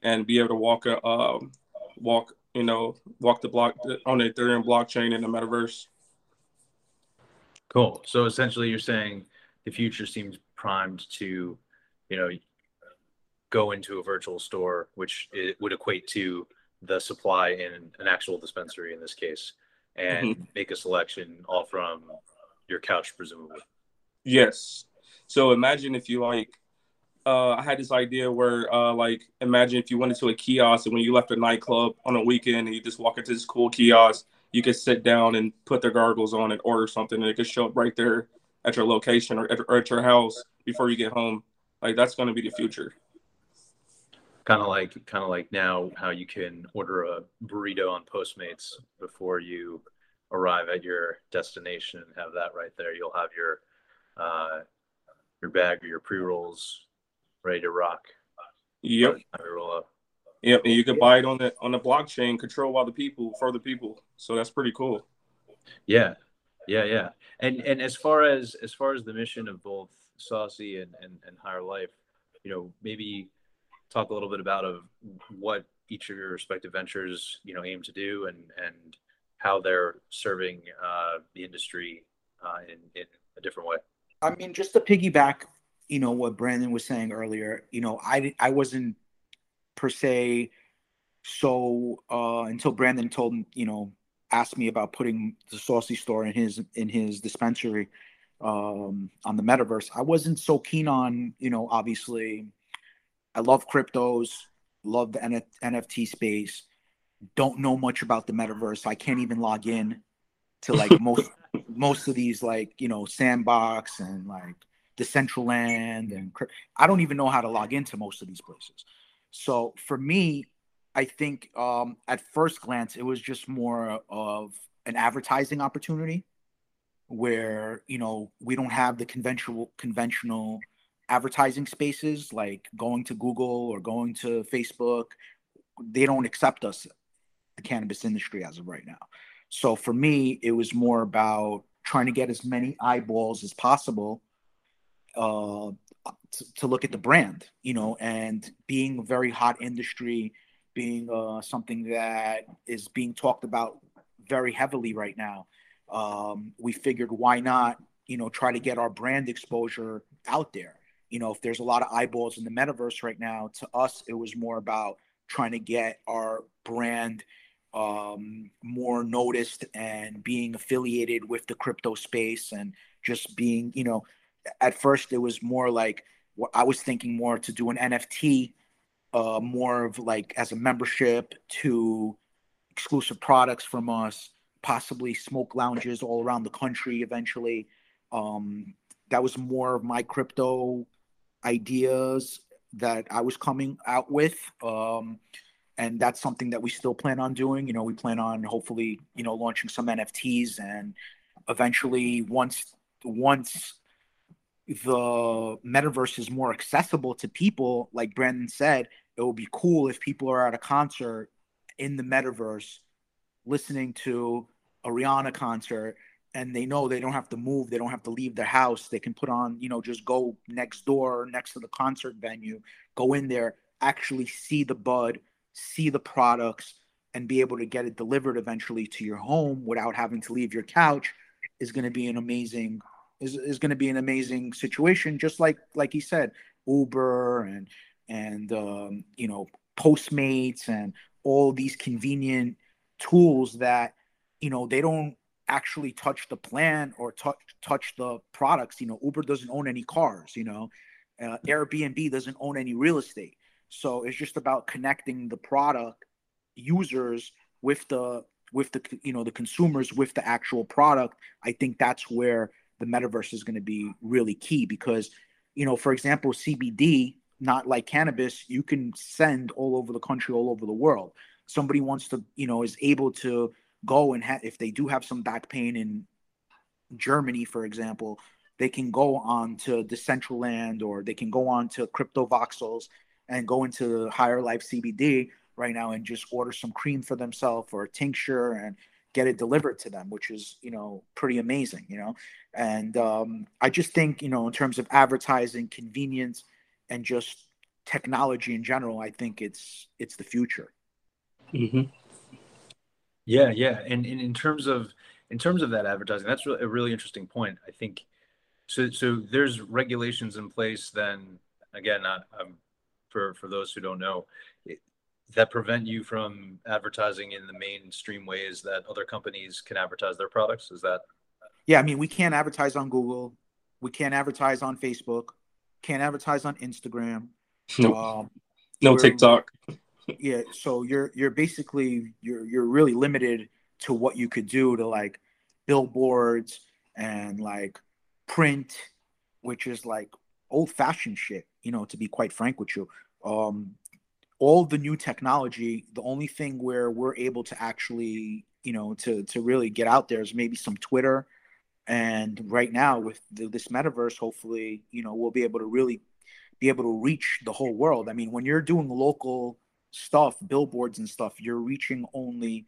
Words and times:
and 0.03 0.27
be 0.27 0.39
able 0.39 0.49
to 0.49 0.55
walk 0.55 0.85
a 0.85 1.03
um, 1.07 1.53
walk 1.97 2.35
you 2.53 2.65
know 2.65 2.97
walk 3.21 3.41
the 3.41 3.49
block 3.49 3.77
on 4.05 4.19
the 4.19 4.31
Ethereum 4.31 4.63
blockchain 4.63 5.15
in 5.15 5.23
the 5.23 5.29
metaverse. 5.29 5.87
Cool. 7.71 8.03
So 8.07 8.27
essentially, 8.27 8.69
you're 8.69 8.79
saying 8.79 9.25
the 9.69 9.75
future 9.75 10.07
seems 10.07 10.39
primed 10.57 11.05
to, 11.11 11.59
you 12.09 12.17
know, 12.17 12.31
go 13.51 13.73
into 13.73 13.99
a 13.99 14.03
virtual 14.03 14.39
store, 14.39 14.89
which 14.95 15.29
it 15.31 15.61
would 15.61 15.75
equate 15.75 16.07
to 16.07 16.47
the 16.81 16.99
supply 16.99 17.51
in 17.51 17.91
an 17.99 18.09
actual 18.09 18.39
dispensary 18.39 18.95
in 18.95 19.01
this 19.01 19.13
case, 19.13 19.53
and 19.97 20.27
mm-hmm. 20.27 20.43
make 20.55 20.71
a 20.71 20.77
selection 20.77 21.45
all 21.47 21.65
from 21.65 22.01
your 22.67 22.81
couch, 22.81 23.15
presumably. 23.15 23.59
Yes. 24.25 24.87
So 25.27 25.53
imagine 25.53 25.95
if 25.95 26.09
you 26.09 26.21
like, 26.21 26.49
uh, 27.27 27.51
I 27.51 27.63
had 27.63 27.79
this 27.79 27.93
idea 27.93 28.33
where, 28.33 28.73
uh, 28.73 28.95
like, 28.95 29.21
imagine 29.43 29.79
if 29.79 29.91
you 29.91 29.99
went 29.99 30.13
into 30.13 30.31
a 30.31 30.35
kiosk 30.35 30.87
and 30.87 30.95
when 30.95 31.03
you 31.03 31.13
left 31.13 31.31
a 31.31 31.37
nightclub 31.37 31.93
on 32.07 32.17
a 32.17 32.25
weekend 32.25 32.69
and 32.69 32.75
you 32.75 32.81
just 32.81 32.99
walk 32.99 33.19
into 33.19 33.35
this 33.35 33.45
cool 33.45 33.69
kiosk, 33.69 34.25
you 34.51 34.63
could 34.63 34.77
sit 34.77 35.03
down 35.03 35.35
and 35.35 35.53
put 35.67 35.83
the 35.83 35.91
gargles 35.91 36.33
on 36.33 36.53
and 36.53 36.61
order 36.65 36.87
something 36.87 37.21
and 37.21 37.29
it 37.29 37.37
could 37.37 37.47
show 37.47 37.67
up 37.67 37.77
right 37.77 37.95
there 37.97 38.29
at 38.69 38.77
your 38.77 38.87
location 38.87 39.39
or 39.39 39.51
at, 39.51 39.59
or 39.69 39.79
at 39.79 39.91
your 39.91 40.03
house 40.03 40.43
before 40.65 40.91
you 40.91 40.97
get 40.97 41.13
home. 41.13 41.43
Like, 41.83 41.97
that's 41.97 42.15
going 42.15 42.29
to 42.29 42.35
be 42.35 42.43
the 42.43 42.51
future. 42.51 42.93
Kind 44.45 44.63
of 44.63 44.69
like 44.69 45.05
kind 45.05 45.23
of 45.23 45.29
like 45.29 45.53
now 45.53 45.91
how 45.95 46.09
you 46.09 46.25
can 46.25 46.65
order 46.73 47.05
a 47.05 47.21
burrito 47.45 47.91
on 47.91 48.05
postmates 48.05 48.73
before 48.99 49.41
you 49.41 49.83
arrive 50.33 50.69
at 50.71 50.83
your 50.83 51.19
destination 51.31 52.03
and 52.03 52.17
have 52.17 52.33
that 52.33 52.53
right 52.57 52.71
there. 52.79 52.95
You'll 52.95 53.13
have 53.15 53.29
your 53.37 53.61
uh, 54.17 54.61
your 55.43 55.51
bag 55.51 55.85
or 55.85 55.87
your 55.87 56.01
pre-rolls 56.01 56.87
ready 57.45 57.61
to 57.61 57.71
rock. 57.71 58.07
Yep. 58.81 59.19
Yep 60.41 60.63
and 60.65 60.73
you 60.73 60.83
can 60.83 60.99
buy 60.99 61.19
it 61.19 61.27
on 61.27 61.37
the 61.37 61.53
on 61.61 61.73
the 61.73 61.81
blockchain 61.81 62.39
controlled 62.39 62.73
by 62.73 62.85
the 62.85 62.93
people 62.93 63.35
for 63.39 63.53
the 63.53 63.59
people. 63.59 64.03
So 64.17 64.35
that's 64.35 64.51
pretty 64.51 64.73
cool. 64.75 65.07
Yeah 65.87 66.15
yeah 66.69 66.85
yeah 66.85 67.09
and 67.41 67.61
and 67.61 67.81
as 67.83 67.97
far 67.97 68.25
as 68.25 68.55
as 68.63 68.73
far 68.75 68.95
as 68.95 69.03
the 69.05 69.13
mission 69.13 69.49
of 69.49 69.63
both 69.63 69.91
saucy 70.17 70.81
and 70.81 70.95
and, 71.03 71.19
and 71.27 71.37
higher 71.43 71.63
life 71.63 71.91
you 72.45 72.51
know 72.51 72.73
maybe 72.83 73.29
talk 73.91 74.11
a 74.11 74.15
little 74.15 74.29
bit 74.29 74.41
about 74.41 74.65
of 74.65 74.83
what 75.39 75.65
each 75.89 76.11
of 76.11 76.17
your 76.17 76.31
respective 76.31 76.73
ventures 76.73 77.39
you 77.45 77.55
know 77.55 77.65
aim 77.65 77.83
to 77.83 77.93
do 77.93 78.27
and 78.27 78.39
and 78.65 78.97
how 79.39 79.61
they're 79.61 79.97
serving 80.11 80.61
uh, 80.85 81.19
the 81.35 81.45
industry 81.45 82.05
uh, 82.45 82.59
in 82.69 82.79
in 82.95 83.07
a 83.37 83.41
different 83.41 83.69
way. 83.69 83.77
I 84.21 84.35
mean, 84.35 84.53
just 84.53 84.73
to 84.73 84.81
piggyback, 84.81 85.43
you 85.89 86.01
know 86.01 86.11
what 86.11 86.37
Brandon 86.37 86.71
was 86.71 86.85
saying 86.85 87.13
earlier. 87.13 87.65
You 87.71 87.81
know, 87.81 88.01
I 88.05 88.35
I 88.39 88.51
wasn't 88.51 88.97
per 89.75 89.89
se 89.89 90.51
so 91.25 92.03
uh, 92.11 92.45
until 92.49 92.73
Brandon 92.73 93.09
told 93.09 93.35
you 93.55 93.67
know 93.67 93.93
asked 94.31 94.59
me 94.59 94.69
about 94.69 94.93
putting 94.93 95.37
the 95.51 95.59
saucy 95.59 95.95
store 95.95 96.25
in 96.27 96.33
his 96.33 96.61
in 96.75 96.89
his 96.89 97.21
dispensary 97.21 97.89
um, 98.41 99.11
on 99.25 99.37
the 99.37 99.43
metaverse. 99.43 99.91
I 99.95 100.03
wasn't 100.03 100.39
so 100.39 100.59
keen 100.59 100.89
on 100.89 101.35
you 101.39 101.51
know 101.51 101.69
obviously 101.71 102.47
I 103.35 103.41
love 103.41 103.69
cryptos, 103.69 104.31
love 104.85 105.13
the 105.13 105.23
N- 105.23 105.43
NFT 105.63 106.09
space. 106.09 106.65
Don't 107.37 107.59
know 107.59 107.77
much 107.77 108.03
about 108.03 108.27
the 108.27 108.33
metaverse. 108.33 108.87
I 108.87 108.95
can't 108.95 109.21
even 109.21 109.39
log 109.39 109.67
in 109.67 110.03
to 110.63 110.73
like 110.73 111.01
most 111.01 111.31
most 111.69 112.09
of 112.09 112.15
these 112.15 112.43
like 112.43 112.75
you 112.79 112.89
know 112.89 113.05
sandbox 113.05 114.01
and 114.01 114.27
like 114.27 114.57
Decentraland 114.97 116.13
and 116.13 116.33
I 116.77 116.87
don't 116.87 117.01
even 117.01 117.17
know 117.17 117.29
how 117.29 117.41
to 117.41 117.49
log 117.49 117.73
into 117.73 117.97
most 117.97 118.23
of 118.23 118.29
these 118.29 118.41
places. 118.41 118.85
So 119.31 119.75
for 119.87 119.97
me, 119.97 120.47
I 120.99 121.05
think 121.05 121.57
um, 121.57 121.97
at 122.09 122.21
first 122.21 122.61
glance 122.61 122.97
it 122.97 123.05
was 123.05 123.21
just 123.21 123.47
more 123.47 124.01
of 124.09 124.53
an 124.85 124.97
advertising 124.97 125.61
opportunity 125.61 126.25
where 127.07 127.83
you 127.87 127.99
know 127.99 128.33
we 128.41 128.57
don't 128.57 128.73
have 128.73 128.99
the 128.99 129.07
conventional 129.07 129.71
conventional 129.79 130.59
advertising 131.09 131.67
spaces 131.67 132.33
like 132.33 132.67
going 132.77 133.05
to 133.05 133.15
Google 133.15 133.69
or 133.69 133.79
going 133.79 134.13
to 134.15 134.45
Facebook, 134.53 135.05
they 135.81 136.05
don't 136.05 136.27
accept 136.27 136.65
us, 136.65 136.85
the 137.55 137.63
cannabis 137.63 138.05
industry 138.05 138.45
as 138.45 138.59
of 138.59 138.67
right 138.67 138.85
now. 138.85 138.99
So 139.51 139.77
for 139.77 139.95
me, 139.95 140.41
it 140.43 140.51
was 140.51 140.75
more 140.75 141.03
about 141.03 141.63
trying 141.85 142.07
to 142.07 142.13
get 142.21 142.29
as 142.29 142.45
many 142.45 142.77
eyeballs 142.81 143.45
as 143.45 143.55
possible 143.55 144.21
uh, 145.17 145.71
to, 146.33 146.55
to, 146.57 146.67
look 146.67 146.85
at 146.85 146.93
the 146.93 146.99
brand, 146.99 147.47
you 147.63 147.73
know, 147.73 147.97
and 148.01 148.51
being 148.67 148.99
a 148.99 149.03
very 149.03 149.31
hot 149.31 149.63
industry, 149.63 150.35
being 150.79 151.09
uh, 151.11 151.41
something 151.41 151.91
that 151.91 152.47
is 152.67 152.89
being 152.89 153.13
talked 153.15 153.45
about 153.45 153.79
very 154.29 154.53
heavily 154.53 154.95
right 154.95 155.17
now. 155.17 155.47
Um, 155.91 156.53
we 156.59 156.73
figured 156.73 157.11
why 157.11 157.41
not, 157.41 157.79
you 158.07 158.17
know, 158.17 158.29
try 158.29 158.53
to 158.53 158.61
get 158.61 158.79
our 158.79 158.91
brand 158.91 159.29
exposure 159.29 160.03
out 160.27 160.53
there 160.53 160.79
you 161.11 161.19
know, 161.19 161.33
if 161.33 161.41
there's 161.41 161.61
a 161.61 161.65
lot 161.65 161.83
of 161.83 161.89
eyeballs 161.93 162.39
in 162.39 162.45
the 162.45 162.51
metaverse 162.51 163.03
right 163.03 163.19
now, 163.19 163.51
to 163.61 163.69
us, 163.75 164.03
it 164.07 164.15
was 164.15 164.37
more 164.37 164.59
about 164.59 164.97
trying 165.27 165.53
to 165.53 165.59
get 165.59 166.01
our 166.07 166.45
brand 166.65 167.25
um, 167.75 168.51
more 168.63 169.05
noticed 169.05 169.65
and 169.75 170.23
being 170.23 170.55
affiliated 170.55 171.29
with 171.29 171.47
the 171.47 171.55
crypto 171.55 171.95
space 171.95 172.53
and 172.53 172.75
just 173.03 173.37
being, 173.37 173.73
you 173.75 173.85
know, 173.85 174.05
at 174.61 174.75
first 174.75 175.13
it 175.13 175.19
was 175.19 175.43
more 175.43 175.71
like 175.71 176.05
what 176.35 176.51
I 176.55 176.65
was 176.65 176.81
thinking 176.81 177.17
more 177.17 177.39
to 177.39 177.53
do 177.53 177.71
an 177.71 177.77
NFT, 177.77 178.53
uh, 179.13 179.41
more 179.43 179.85
of 179.85 179.99
like 179.99 180.35
as 180.37 180.53
a 180.53 180.57
membership 180.57 181.35
to 181.49 182.17
exclusive 182.71 183.21
products 183.21 183.65
from 183.65 183.89
us, 183.89 184.31
possibly 184.63 185.15
smoke 185.15 185.55
lounges 185.55 186.03
all 186.03 186.23
around 186.23 186.43
the 186.43 186.51
country 186.51 187.03
eventually. 187.03 187.69
Um, 188.13 188.75
that 189.11 189.23
was 189.23 189.39
more 189.39 189.75
of 189.75 189.85
my 189.85 190.03
crypto 190.03 190.87
ideas 191.45 192.41
that 192.75 193.07
I 193.11 193.23
was 193.23 193.37
coming 193.37 193.79
out 193.87 194.11
with. 194.11 194.39
Um, 194.63 195.19
and 195.79 195.99
that's 195.99 196.21
something 196.21 196.51
that 196.51 196.61
we 196.61 196.71
still 196.71 196.95
plan 196.95 197.21
on 197.21 197.35
doing. 197.35 197.67
You 197.67 197.73
know, 197.73 197.85
we 197.85 197.95
plan 197.95 198.19
on 198.19 198.43
hopefully, 198.43 198.99
you 199.15 199.23
know, 199.23 199.35
launching 199.35 199.71
some 199.71 199.87
NFTs 199.87 200.59
and 200.59 200.95
eventually 201.49 202.23
once 202.23 202.75
once 203.05 203.75
the 204.69 205.57
metaverse 205.65 206.19
is 206.19 206.31
more 206.31 206.53
accessible 206.53 207.15
to 207.17 207.29
people, 207.29 207.89
like 207.93 208.15
Brandon 208.15 208.49
said, 208.49 208.89
it 209.17 209.23
would 209.23 209.37
be 209.37 209.49
cool 209.51 209.89
if 209.89 209.99
people 209.99 210.29
are 210.29 210.47
at 210.47 210.55
a 210.55 210.59
concert 210.59 211.31
in 211.79 211.97
the 211.97 212.03
metaverse 212.03 212.79
listening 213.47 213.95
to 213.95 214.47
a 214.85 214.89
Rihanna 214.89 215.33
concert 215.33 215.97
and 216.35 216.55
they 216.55 216.67
know 216.67 216.87
they 216.87 217.01
don't 217.01 217.13
have 217.13 217.29
to 217.31 217.37
move 217.37 217.71
they 217.71 217.79
don't 217.79 217.91
have 217.91 218.03
to 218.03 218.11
leave 218.11 218.37
their 218.37 218.45
house. 218.45 218.89
They 218.89 218.99
can 218.99 219.15
put 219.15 219.29
on 219.29 219.57
you 219.61 219.69
know 219.69 219.81
just 219.81 220.05
go 220.05 220.37
next 220.47 220.85
door 220.85 221.27
next 221.31 221.55
to 221.55 221.61
the 221.61 221.69
concert 221.69 222.17
venue 222.21 222.61
go 222.95 223.15
in 223.15 223.29
there 223.29 223.55
actually 223.81 224.27
see 224.27 224.65
the 224.65 224.75
bud 224.75 225.19
see 225.53 225.89
the 225.89 225.99
products 225.99 226.75
and 227.15 227.27
be 227.27 227.41
able 227.41 227.59
to 227.59 227.67
get 227.67 227.87
it 227.87 227.97
delivered 227.97 228.37
eventually 228.37 228.87
to 228.87 229.05
your 229.05 229.17
home 229.17 229.65
without 229.65 229.95
having 229.95 230.21
to 230.21 230.33
leave 230.33 230.53
your 230.53 230.63
couch 230.63 231.13
is 231.59 231.73
going 231.73 231.85
to 231.85 231.91
be 231.91 232.07
an 232.07 232.17
amazing 232.17 232.81
is, 233.21 233.37
is 233.37 233.59
going 233.59 233.71
to 233.71 233.77
be 233.77 233.89
an 233.89 233.97
amazing 233.97 234.53
situation 234.53 235.19
just 235.19 235.41
like 235.41 235.59
like 235.75 235.93
he 235.93 236.01
said 236.01 236.33
uber 236.67 237.43
and 237.45 237.69
and 238.09 238.53
um, 238.53 239.05
you 239.17 239.29
know 239.29 239.47
postmates 239.79 240.69
and 240.69 240.93
all 241.25 241.53
these 241.53 241.77
convenient 241.77 242.57
tools 242.99 243.55
that 243.55 243.95
you 244.41 244.51
know 244.51 244.67
they 244.67 244.81
don't 244.81 245.17
actually 245.49 245.93
touch 245.93 246.29
the 246.29 246.37
plan 246.37 246.95
or 246.99 247.13
touch 247.13 247.39
touch 247.63 247.95
the 247.97 248.19
products. 248.33 248.81
You 248.81 248.87
know, 248.87 248.99
Uber 249.03 249.23
doesn't 249.23 249.51
own 249.51 249.69
any 249.69 249.83
cars. 249.83 250.37
You 250.37 250.45
know, 250.45 250.69
uh, 251.21 251.39
Airbnb 251.47 252.11
doesn't 252.11 252.37
own 252.41 252.57
any 252.57 252.75
real 252.75 252.99
estate. 252.99 253.37
So 253.69 254.05
it's 254.05 254.17
just 254.17 254.37
about 254.37 254.67
connecting 254.67 255.29
the 255.29 255.37
product 255.37 256.05
users 256.55 257.33
with 257.63 257.87
the 257.89 258.25
with 258.53 258.73
the 258.73 258.83
you 259.03 259.13
know 259.13 259.25
the 259.25 259.31
consumers 259.31 259.93
with 259.93 260.15
the 260.15 260.27
actual 260.27 260.65
product. 260.65 261.17
I 261.43 261.53
think 261.53 261.79
that's 261.79 262.11
where 262.11 262.51
the 262.81 262.87
metaverse 262.87 263.33
is 263.33 263.45
going 263.45 263.57
to 263.57 263.61
be 263.61 263.93
really 264.01 264.35
key 264.35 264.67
because 264.67 265.11
you 265.59 265.65
know, 265.65 265.77
for 265.77 265.93
example, 265.93 266.33
CBD, 266.33 267.17
not 267.41 267.67
like 267.67 267.85
cannabis, 267.85 268.45
you 268.47 268.63
can 268.63 268.93
send 268.95 269.51
all 269.51 269.77
over 269.77 269.93
the 269.93 269.99
country, 269.99 270.33
all 270.33 270.51
over 270.51 270.65
the 270.65 270.73
world. 270.73 271.11
Somebody 271.47 271.81
wants 271.81 272.07
to, 272.09 272.23
you 272.37 272.47
know, 272.47 272.63
is 272.63 272.77
able 272.81 273.11
to 273.15 273.53
go 273.85 274.15
and 274.15 274.23
ha- 274.23 274.39
if 274.45 274.57
they 274.57 274.71
do 274.71 274.87
have 274.87 275.05
some 275.05 275.23
back 275.23 275.49
pain 275.49 275.75
in 275.75 276.07
Germany, 276.97 277.45
for 277.45 277.65
example, 277.65 278.21
they 278.61 278.69
can 278.69 278.93
go 278.93 279.17
on 279.17 279.57
to 279.57 279.83
Decentraland 279.83 280.81
or 280.81 281.03
they 281.03 281.15
can 281.15 281.29
go 281.29 281.49
on 281.49 281.69
to 281.71 281.89
Crypto 281.89 282.25
Voxels 282.25 282.85
and 283.29 283.49
go 283.49 283.65
into 283.65 284.09
Higher 284.11 284.41
Life 284.41 284.63
CBD 284.63 285.31
right 285.57 285.75
now 285.75 285.91
and 285.91 286.05
just 286.05 286.27
order 286.31 286.53
some 286.53 286.71
cream 286.71 287.03
for 287.03 287.17
themselves 287.17 287.71
or 287.73 287.83
a 287.83 287.89
tincture 287.89 288.53
and 288.53 288.77
get 289.15 289.27
it 289.27 289.39
delivered 289.39 289.79
to 289.81 289.91
them, 289.91 290.11
which 290.11 290.31
is 290.31 290.57
you 290.61 290.71
know 290.71 291.03
pretty 291.15 291.39
amazing, 291.39 291.87
you 291.89 291.99
know. 291.99 292.15
And 292.55 292.97
um, 292.97 293.47
I 293.61 293.71
just 293.71 293.93
think 293.93 294.23
you 294.23 294.29
know 294.29 294.47
in 294.47 294.53
terms 294.53 294.79
of 294.79 294.87
advertising, 294.91 295.69
convenience, 295.69 296.45
and 296.89 297.05
just 297.05 297.49
technology 297.85 298.55
in 298.55 298.63
general, 298.63 299.01
I 299.01 299.11
think 299.11 299.43
it's 299.43 299.89
it's 299.99 300.17
the 300.17 300.25
future. 300.25 300.73
Mm-hmm. 301.55 301.83
Yeah, 303.25 303.51
yeah, 303.51 303.81
and, 303.87 304.07
and 304.07 304.21
in 304.21 304.33
terms 304.35 304.67
of 304.67 304.93
in 305.31 305.39
terms 305.39 305.63
of 305.63 305.71
that 305.71 305.87
advertising, 305.87 306.27
that's 306.27 306.47
a 306.47 306.67
really 306.67 306.93
interesting 306.93 307.27
point. 307.27 307.59
I 307.67 307.71
think 307.71 308.05
so. 308.67 308.91
So 308.91 309.17
there's 309.31 309.61
regulations 309.61 310.37
in 310.37 310.49
place. 310.49 310.91
Then 310.91 311.39
again, 311.75 312.03
not 312.03 312.23
um, 312.39 312.55
for 313.11 313.35
for 313.35 313.49
those 313.49 313.73
who 313.73 313.81
don't 313.81 313.99
know, 313.99 314.27
that 315.35 315.51
prevent 315.51 315.87
you 315.87 316.03
from 316.03 316.59
advertising 316.67 317.33
in 317.33 317.47
the 317.47 317.59
mainstream 317.59 318.25
ways 318.25 318.63
that 318.63 318.85
other 318.89 319.05
companies 319.05 319.61
can 319.61 319.77
advertise 319.77 320.17
their 320.17 320.29
products. 320.29 320.71
Is 320.71 320.81
that? 320.81 321.01
Yeah, 321.67 321.81
I 321.81 321.83
mean, 321.83 321.99
we 321.99 322.09
can't 322.09 322.35
advertise 322.35 322.77
on 322.77 322.89
Google. 322.89 323.35
We 323.81 323.91
can't 323.91 324.15
advertise 324.15 324.63
on 324.63 324.77
Facebook. 324.77 325.29
Can't 325.83 326.03
advertise 326.03 326.45
on 326.45 326.57
Instagram. 326.57 327.29
No, 327.79 327.95
um, 327.95 328.31
no 328.81 328.97
TikTok. 328.97 329.51
Yeah, 330.19 330.43
so 330.53 330.83
you're 330.83 331.11
you're 331.15 331.31
basically 331.31 332.15
you're 332.23 332.47
you're 332.47 332.65
really 332.65 332.95
limited 332.95 333.49
to 333.81 333.93
what 333.93 334.17
you 334.17 334.29
could 334.29 334.47
do 334.47 334.77
to 334.77 334.87
like 334.87 335.21
billboards 335.67 336.61
and 336.97 337.39
like 337.39 337.79
print, 338.27 338.77
which 339.43 339.67
is 339.67 339.85
like 339.85 340.09
old 340.51 340.71
fashioned 340.71 341.19
shit, 341.19 341.47
you 341.63 341.71
know, 341.71 341.85
to 341.85 341.97
be 341.97 342.09
quite 342.09 342.33
frank 342.33 342.59
with 342.59 342.75
you. 342.75 342.89
Um, 343.25 343.75
all 344.39 344.65
the 344.65 344.79
new 344.79 344.97
technology, 344.97 345.85
the 345.95 346.03
only 346.03 346.27
thing 346.27 346.59
where 346.63 346.91
we're 346.91 347.17
able 347.17 347.45
to 347.45 347.61
actually, 347.63 348.47
you 348.63 348.73
know, 348.73 348.95
to 348.95 349.25
to 349.25 349.41
really 349.41 349.71
get 349.71 349.87
out 349.87 350.09
there 350.09 350.21
is 350.21 350.35
maybe 350.35 350.57
some 350.57 350.77
Twitter. 350.77 351.27
And 351.87 352.41
right 352.47 352.71
now 352.71 352.99
with 352.99 353.21
the, 353.33 353.49
this 353.49 353.69
metaverse, 353.69 354.19
hopefully, 354.19 354.83
you 354.91 355.03
know, 355.03 355.15
we'll 355.15 355.31
be 355.31 355.45
able 355.45 355.61
to 355.61 355.67
really 355.67 356.03
be 356.61 356.69
able 356.69 356.85
to 356.85 357.01
reach 357.01 357.41
the 357.45 357.53
whole 357.53 357.73
world. 357.73 358.09
I 358.09 358.13
mean, 358.13 358.31
when 358.31 358.45
you're 358.45 358.61
doing 358.61 358.89
local 358.89 359.59
stuff, 359.91 360.37
billboards 360.47 360.99
and 360.99 361.09
stuff, 361.09 361.41
you're 361.41 361.57
reaching 361.57 362.05
only 362.13 362.67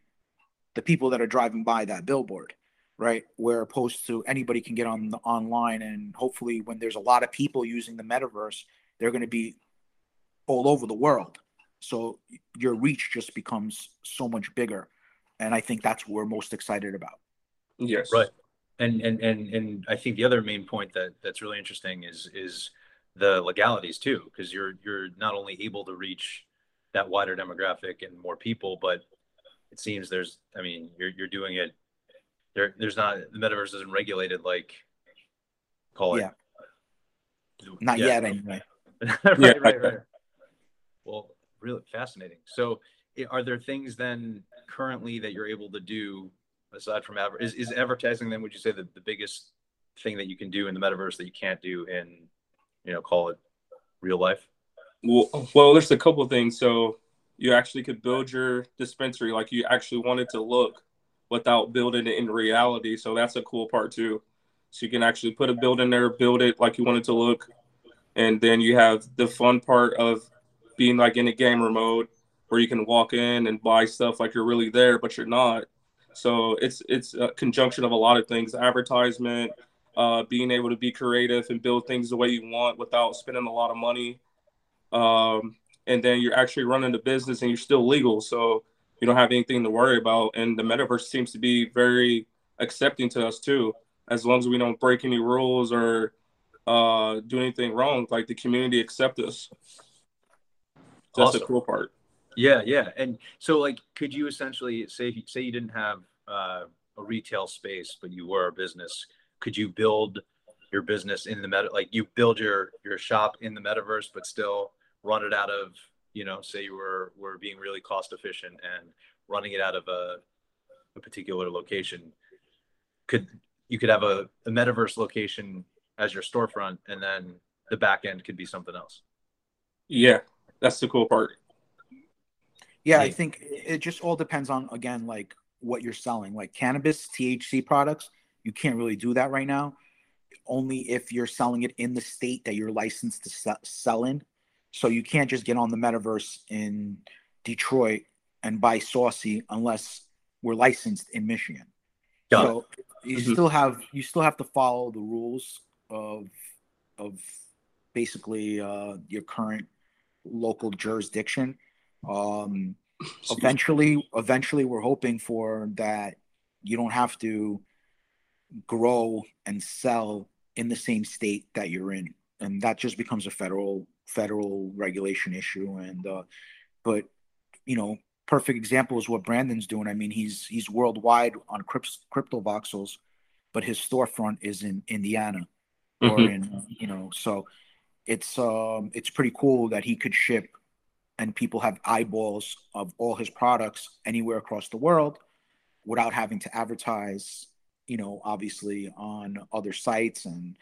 the 0.73 0.81
people 0.81 1.09
that 1.11 1.21
are 1.21 1.27
driving 1.27 1.63
by 1.63 1.85
that 1.85 2.05
billboard, 2.05 2.53
right? 2.97 3.23
Where 3.35 3.61
opposed 3.61 4.07
to 4.07 4.23
anybody 4.23 4.61
can 4.61 4.75
get 4.75 4.87
on 4.87 5.09
the 5.09 5.17
online 5.17 5.81
and 5.81 6.15
hopefully 6.15 6.61
when 6.61 6.79
there's 6.79 6.95
a 6.95 6.99
lot 6.99 7.23
of 7.23 7.31
people 7.31 7.65
using 7.65 7.97
the 7.97 8.03
metaverse, 8.03 8.63
they're 8.99 9.11
going 9.11 9.21
to 9.21 9.27
be 9.27 9.57
all 10.47 10.67
over 10.67 10.87
the 10.87 10.93
world. 10.93 11.37
So 11.81 12.19
your 12.57 12.73
reach 12.73 13.09
just 13.11 13.35
becomes 13.35 13.89
so 14.03 14.29
much 14.29 14.53
bigger. 14.55 14.87
And 15.39 15.53
I 15.53 15.59
think 15.59 15.81
that's 15.81 16.07
what 16.07 16.13
we're 16.13 16.25
most 16.25 16.53
excited 16.53 16.95
about. 16.95 17.19
Yes. 17.77 18.09
Right. 18.13 18.29
And 18.79 19.01
and 19.01 19.19
and 19.19 19.53
and 19.53 19.85
I 19.89 19.95
think 19.95 20.15
the 20.15 20.23
other 20.23 20.41
main 20.41 20.65
point 20.65 20.93
that 20.93 21.11
that's 21.21 21.41
really 21.41 21.59
interesting 21.59 22.03
is 22.03 22.29
is 22.33 22.71
the 23.15 23.41
legalities 23.41 23.99
too, 23.99 24.21
because 24.25 24.53
you're 24.53 24.73
you're 24.83 25.09
not 25.17 25.35
only 25.35 25.57
able 25.61 25.83
to 25.85 25.93
reach 25.93 26.45
that 26.93 27.09
wider 27.09 27.35
demographic 27.35 28.01
and 28.01 28.17
more 28.21 28.37
people, 28.37 28.79
but 28.81 29.03
it 29.71 29.79
seems 29.79 30.09
there's 30.09 30.37
i 30.57 30.61
mean 30.61 30.89
you're 30.97 31.09
you're 31.09 31.27
doing 31.27 31.55
it 31.55 31.73
there 32.53 32.75
there's 32.77 32.97
not 32.97 33.17
the 33.31 33.39
metaverse 33.39 33.73
isn't 33.73 33.91
regulated 33.91 34.41
like 34.43 34.73
call 35.95 36.15
it 36.15 36.21
yeah. 36.21 37.69
not 37.79 37.97
yeah. 37.97 38.05
yet 38.05 38.25
anyway 38.25 38.61
right, 39.23 39.39
yeah. 39.39 39.53
right 39.59 39.81
right 39.81 39.99
well 41.05 41.29
really 41.61 41.81
fascinating. 41.91 42.39
So 42.45 42.79
are 43.29 43.43
there 43.43 43.59
things 43.59 43.95
then 43.95 44.43
currently 44.69 45.19
that 45.19 45.33
you're 45.33 45.47
able 45.47 45.69
to 45.71 45.79
do 45.79 46.29
aside 46.73 47.03
from 47.03 47.17
ever 47.17 47.37
is, 47.37 47.53
is 47.53 47.71
advertising 47.73 48.29
then 48.29 48.41
would 48.41 48.53
you 48.53 48.59
say 48.59 48.71
the, 48.71 48.87
the 48.95 49.01
biggest 49.01 49.51
thing 50.01 50.15
that 50.15 50.27
you 50.27 50.37
can 50.37 50.49
do 50.49 50.67
in 50.67 50.73
the 50.73 50.79
metaverse 50.79 51.17
that 51.17 51.25
you 51.25 51.31
can't 51.31 51.61
do 51.61 51.83
in 51.85 52.17
you 52.85 52.93
know 52.93 53.01
call 53.01 53.29
it 53.29 53.37
real 54.01 54.19
life? 54.19 54.47
Well, 55.03 55.49
well 55.53 55.73
there's 55.73 55.91
a 55.91 55.97
couple 55.97 56.27
things. 56.27 56.57
So 56.57 56.97
you 57.37 57.53
actually 57.53 57.83
could 57.83 58.01
build 58.01 58.31
your 58.31 58.65
dispensary. 58.77 59.31
Like 59.31 59.51
you 59.51 59.65
actually 59.69 60.01
wanted 60.01 60.29
to 60.29 60.41
look 60.41 60.83
without 61.29 61.73
building 61.73 62.07
it 62.07 62.17
in 62.17 62.29
reality. 62.29 62.97
So 62.97 63.15
that's 63.15 63.35
a 63.35 63.41
cool 63.41 63.67
part 63.67 63.91
too. 63.91 64.21
So 64.69 64.85
you 64.85 64.91
can 64.91 65.03
actually 65.03 65.31
put 65.31 65.49
a 65.49 65.53
building 65.53 65.89
there, 65.89 66.09
build 66.09 66.41
it 66.41 66.59
like 66.59 66.77
you 66.77 66.83
wanted 66.83 67.03
to 67.05 67.13
look, 67.13 67.49
and 68.15 68.39
then 68.39 68.61
you 68.61 68.77
have 68.77 69.05
the 69.17 69.27
fun 69.27 69.59
part 69.59 69.93
of 69.95 70.29
being 70.81 70.97
like 70.97 71.15
in 71.15 71.27
a 71.27 71.31
gamer 71.31 71.69
mode 71.69 72.07
where 72.47 72.59
you 72.59 72.67
can 72.67 72.87
walk 72.87 73.13
in 73.13 73.45
and 73.45 73.61
buy 73.61 73.85
stuff 73.85 74.19
like 74.19 74.33
you're 74.33 74.43
really 74.43 74.71
there, 74.71 74.97
but 74.97 75.15
you're 75.15 75.27
not. 75.27 75.65
So 76.13 76.55
it's 76.55 76.81
it's 76.89 77.13
a 77.13 77.27
conjunction 77.37 77.83
of 77.83 77.91
a 77.91 77.95
lot 77.95 78.17
of 78.17 78.25
things: 78.25 78.55
advertisement, 78.55 79.51
uh, 79.95 80.23
being 80.23 80.49
able 80.49 80.71
to 80.71 80.75
be 80.75 80.91
creative 80.91 81.45
and 81.51 81.61
build 81.61 81.85
things 81.85 82.09
the 82.09 82.17
way 82.17 82.29
you 82.29 82.49
want 82.49 82.79
without 82.79 83.15
spending 83.15 83.45
a 83.45 83.51
lot 83.51 83.69
of 83.69 83.77
money. 83.77 84.19
Um, 84.91 85.57
and 85.85 86.03
then 86.03 86.19
you're 86.19 86.33
actually 86.33 86.63
running 86.63 86.91
the 86.91 86.97
business 87.13 87.43
and 87.43 87.51
you're 87.51 87.57
still 87.57 87.87
legal. 87.87 88.19
So 88.19 88.63
you 88.99 89.05
don't 89.05 89.17
have 89.17 89.29
anything 89.29 89.63
to 89.63 89.69
worry 89.69 89.99
about. 89.99 90.31
And 90.33 90.57
the 90.57 90.63
metaverse 90.63 91.09
seems 91.09 91.31
to 91.33 91.39
be 91.39 91.69
very 91.69 92.25
accepting 92.57 93.07
to 93.09 93.27
us 93.27 93.39
too, 93.39 93.73
as 94.09 94.25
long 94.25 94.39
as 94.39 94.47
we 94.47 94.57
don't 94.57 94.79
break 94.79 95.05
any 95.05 95.19
rules 95.19 95.71
or 95.71 96.13
uh, 96.65 97.21
do 97.27 97.39
anything 97.39 97.71
wrong. 97.71 98.07
Like 98.09 98.25
the 98.25 98.33
community 98.33 98.81
accept 98.81 99.19
us. 99.19 99.47
So 101.15 101.23
awesome. 101.23 101.33
That's 101.33 101.41
the 101.41 101.47
cool 101.47 101.61
part. 101.61 101.91
Yeah, 102.37 102.61
yeah. 102.65 102.89
And 102.95 103.17
so, 103.39 103.59
like, 103.59 103.79
could 103.95 104.13
you 104.13 104.27
essentially 104.27 104.87
say 104.87 105.23
say 105.27 105.41
you 105.41 105.51
didn't 105.51 105.69
have 105.69 105.99
uh, 106.27 106.63
a 106.97 107.03
retail 107.03 107.47
space, 107.47 107.97
but 108.01 108.11
you 108.11 108.27
were 108.27 108.47
a 108.47 108.51
business? 108.51 109.05
Could 109.39 109.57
you 109.57 109.69
build 109.69 110.19
your 110.71 110.81
business 110.81 111.25
in 111.25 111.41
the 111.41 111.47
meta? 111.47 111.69
Like, 111.73 111.89
you 111.91 112.07
build 112.15 112.39
your 112.39 112.71
your 112.85 112.97
shop 112.97 113.37
in 113.41 113.53
the 113.53 113.61
metaverse, 113.61 114.07
but 114.13 114.25
still 114.25 114.71
run 115.03 115.25
it 115.25 115.33
out 115.33 115.49
of 115.49 115.73
you 116.13 116.25
know 116.25 116.41
say 116.41 116.63
you 116.63 116.75
were 116.75 117.11
were 117.17 117.37
being 117.37 117.57
really 117.57 117.81
cost 117.81 118.13
efficient 118.13 118.53
and 118.53 118.89
running 119.27 119.53
it 119.53 119.61
out 119.61 119.75
of 119.75 119.87
a, 119.87 120.17
a 120.95 120.99
particular 120.99 121.49
location 121.49 122.11
could 123.07 123.27
you 123.69 123.79
could 123.79 123.89
have 123.89 124.03
a, 124.03 124.29
a 124.45 124.49
metaverse 124.49 124.97
location 124.97 125.63
as 125.97 126.13
your 126.13 126.23
storefront 126.23 126.77
and 126.87 127.01
then 127.01 127.35
the 127.69 127.77
back 127.77 128.05
end 128.05 128.23
could 128.23 128.35
be 128.35 128.45
something 128.45 128.75
else 128.75 129.01
yeah 129.87 130.19
that's 130.61 130.79
the 130.79 130.87
cool 130.87 131.07
part 131.07 131.31
yeah 132.83 132.99
i 132.99 133.09
think 133.09 133.39
it 133.41 133.79
just 133.79 134.01
all 134.01 134.15
depends 134.15 134.49
on 134.49 134.67
again 134.71 135.05
like 135.05 135.35
what 135.59 135.81
you're 135.81 135.93
selling 135.93 136.33
like 136.33 136.53
cannabis 136.53 137.07
thc 137.17 137.65
products 137.65 138.09
you 138.43 138.51
can't 138.51 138.75
really 138.75 138.95
do 138.95 139.13
that 139.13 139.31
right 139.31 139.47
now 139.47 139.73
only 140.47 140.79
if 140.89 141.11
you're 141.11 141.27
selling 141.27 141.63
it 141.63 141.73
in 141.77 141.93
the 141.93 142.01
state 142.01 142.43
that 142.45 142.55
you're 142.55 142.71
licensed 142.71 143.23
to 143.23 143.57
sell 143.63 144.05
in 144.05 144.21
so 144.71 144.87
you 144.87 145.03
can't 145.03 145.29
just 145.29 145.43
get 145.43 145.57
on 145.57 145.69
the 145.69 145.77
metaverse 145.77 146.39
in 146.49 146.97
Detroit 147.43 148.03
and 148.43 148.59
buy 148.59 148.79
Saucy 148.79 149.43
unless 149.49 150.01
we're 150.41 150.55
licensed 150.55 151.09
in 151.11 151.27
Michigan. 151.27 151.65
Got 152.31 152.45
so 152.45 152.65
it. 152.77 152.85
you 153.03 153.17
mm-hmm. 153.17 153.33
still 153.33 153.49
have 153.49 153.81
you 153.91 154.01
still 154.01 154.21
have 154.21 154.37
to 154.37 154.45
follow 154.45 154.91
the 154.91 154.99
rules 154.99 155.59
of 155.89 156.27
of 156.97 157.19
basically 157.93 158.61
uh, 158.61 158.97
your 159.09 159.21
current 159.23 159.67
local 160.25 160.71
jurisdiction. 160.71 161.57
Um, 162.07 162.75
eventually, 163.29 164.07
eventually, 164.13 164.65
we're 164.65 164.81
hoping 164.81 165.19
for 165.19 165.69
that. 165.75 166.15
You 166.63 166.77
don't 166.77 166.91
have 166.91 167.17
to 167.19 167.61
grow 168.67 169.23
and 169.45 169.61
sell 169.61 170.29
in 170.55 170.69
the 170.69 170.75
same 170.75 171.05
state 171.05 171.45
that 171.55 171.69
you're 171.69 171.93
in, 171.93 172.13
and 172.39 172.61
that 172.61 172.77
just 172.77 172.97
becomes 172.97 173.27
a 173.27 173.31
federal 173.31 173.87
federal 174.05 174.71
regulation 174.75 175.33
issue. 175.33 175.77
And 175.77 176.05
uh, 176.05 176.23
but 176.83 177.05
you 177.65 177.75
know, 177.75 177.97
perfect 178.27 178.57
example 178.57 178.97
is 178.97 179.09
what 179.09 179.23
Brandon's 179.23 179.67
doing. 179.67 179.87
I 179.87 179.93
mean, 179.93 180.11
he's 180.11 180.45
he's 180.45 180.69
worldwide 180.69 181.33
on 181.49 181.61
crypto 181.63 182.41
voxels, 182.41 182.97
but 183.53 183.63
his 183.63 183.77
storefront 183.79 184.37
is 184.41 184.63
in 184.63 184.83
Indiana 184.87 185.47
or 186.01 186.17
mm-hmm. 186.17 186.33
in 186.33 186.65
you 186.69 186.87
know. 186.87 187.11
So 187.13 187.45
it's 188.05 188.37
um 188.37 188.91
it's 188.93 189.09
pretty 189.09 189.31
cool 189.37 189.69
that 189.69 189.83
he 189.83 189.95
could 189.95 190.13
ship 190.13 190.49
and 191.17 191.35
people 191.35 191.59
have 191.59 191.79
eyeballs 191.85 192.57
of 192.73 192.93
all 192.97 193.15
his 193.15 193.29
products 193.29 193.97
anywhere 194.05 194.37
across 194.37 194.69
the 194.69 194.77
world 194.77 195.19
without 195.85 196.13
having 196.13 196.39
to 196.39 196.55
advertise 196.55 197.47
you 197.87 197.97
know 197.97 198.21
obviously 198.23 198.91
on 198.97 199.37
other 199.53 199.73
sites 199.73 200.25
and 200.25 200.55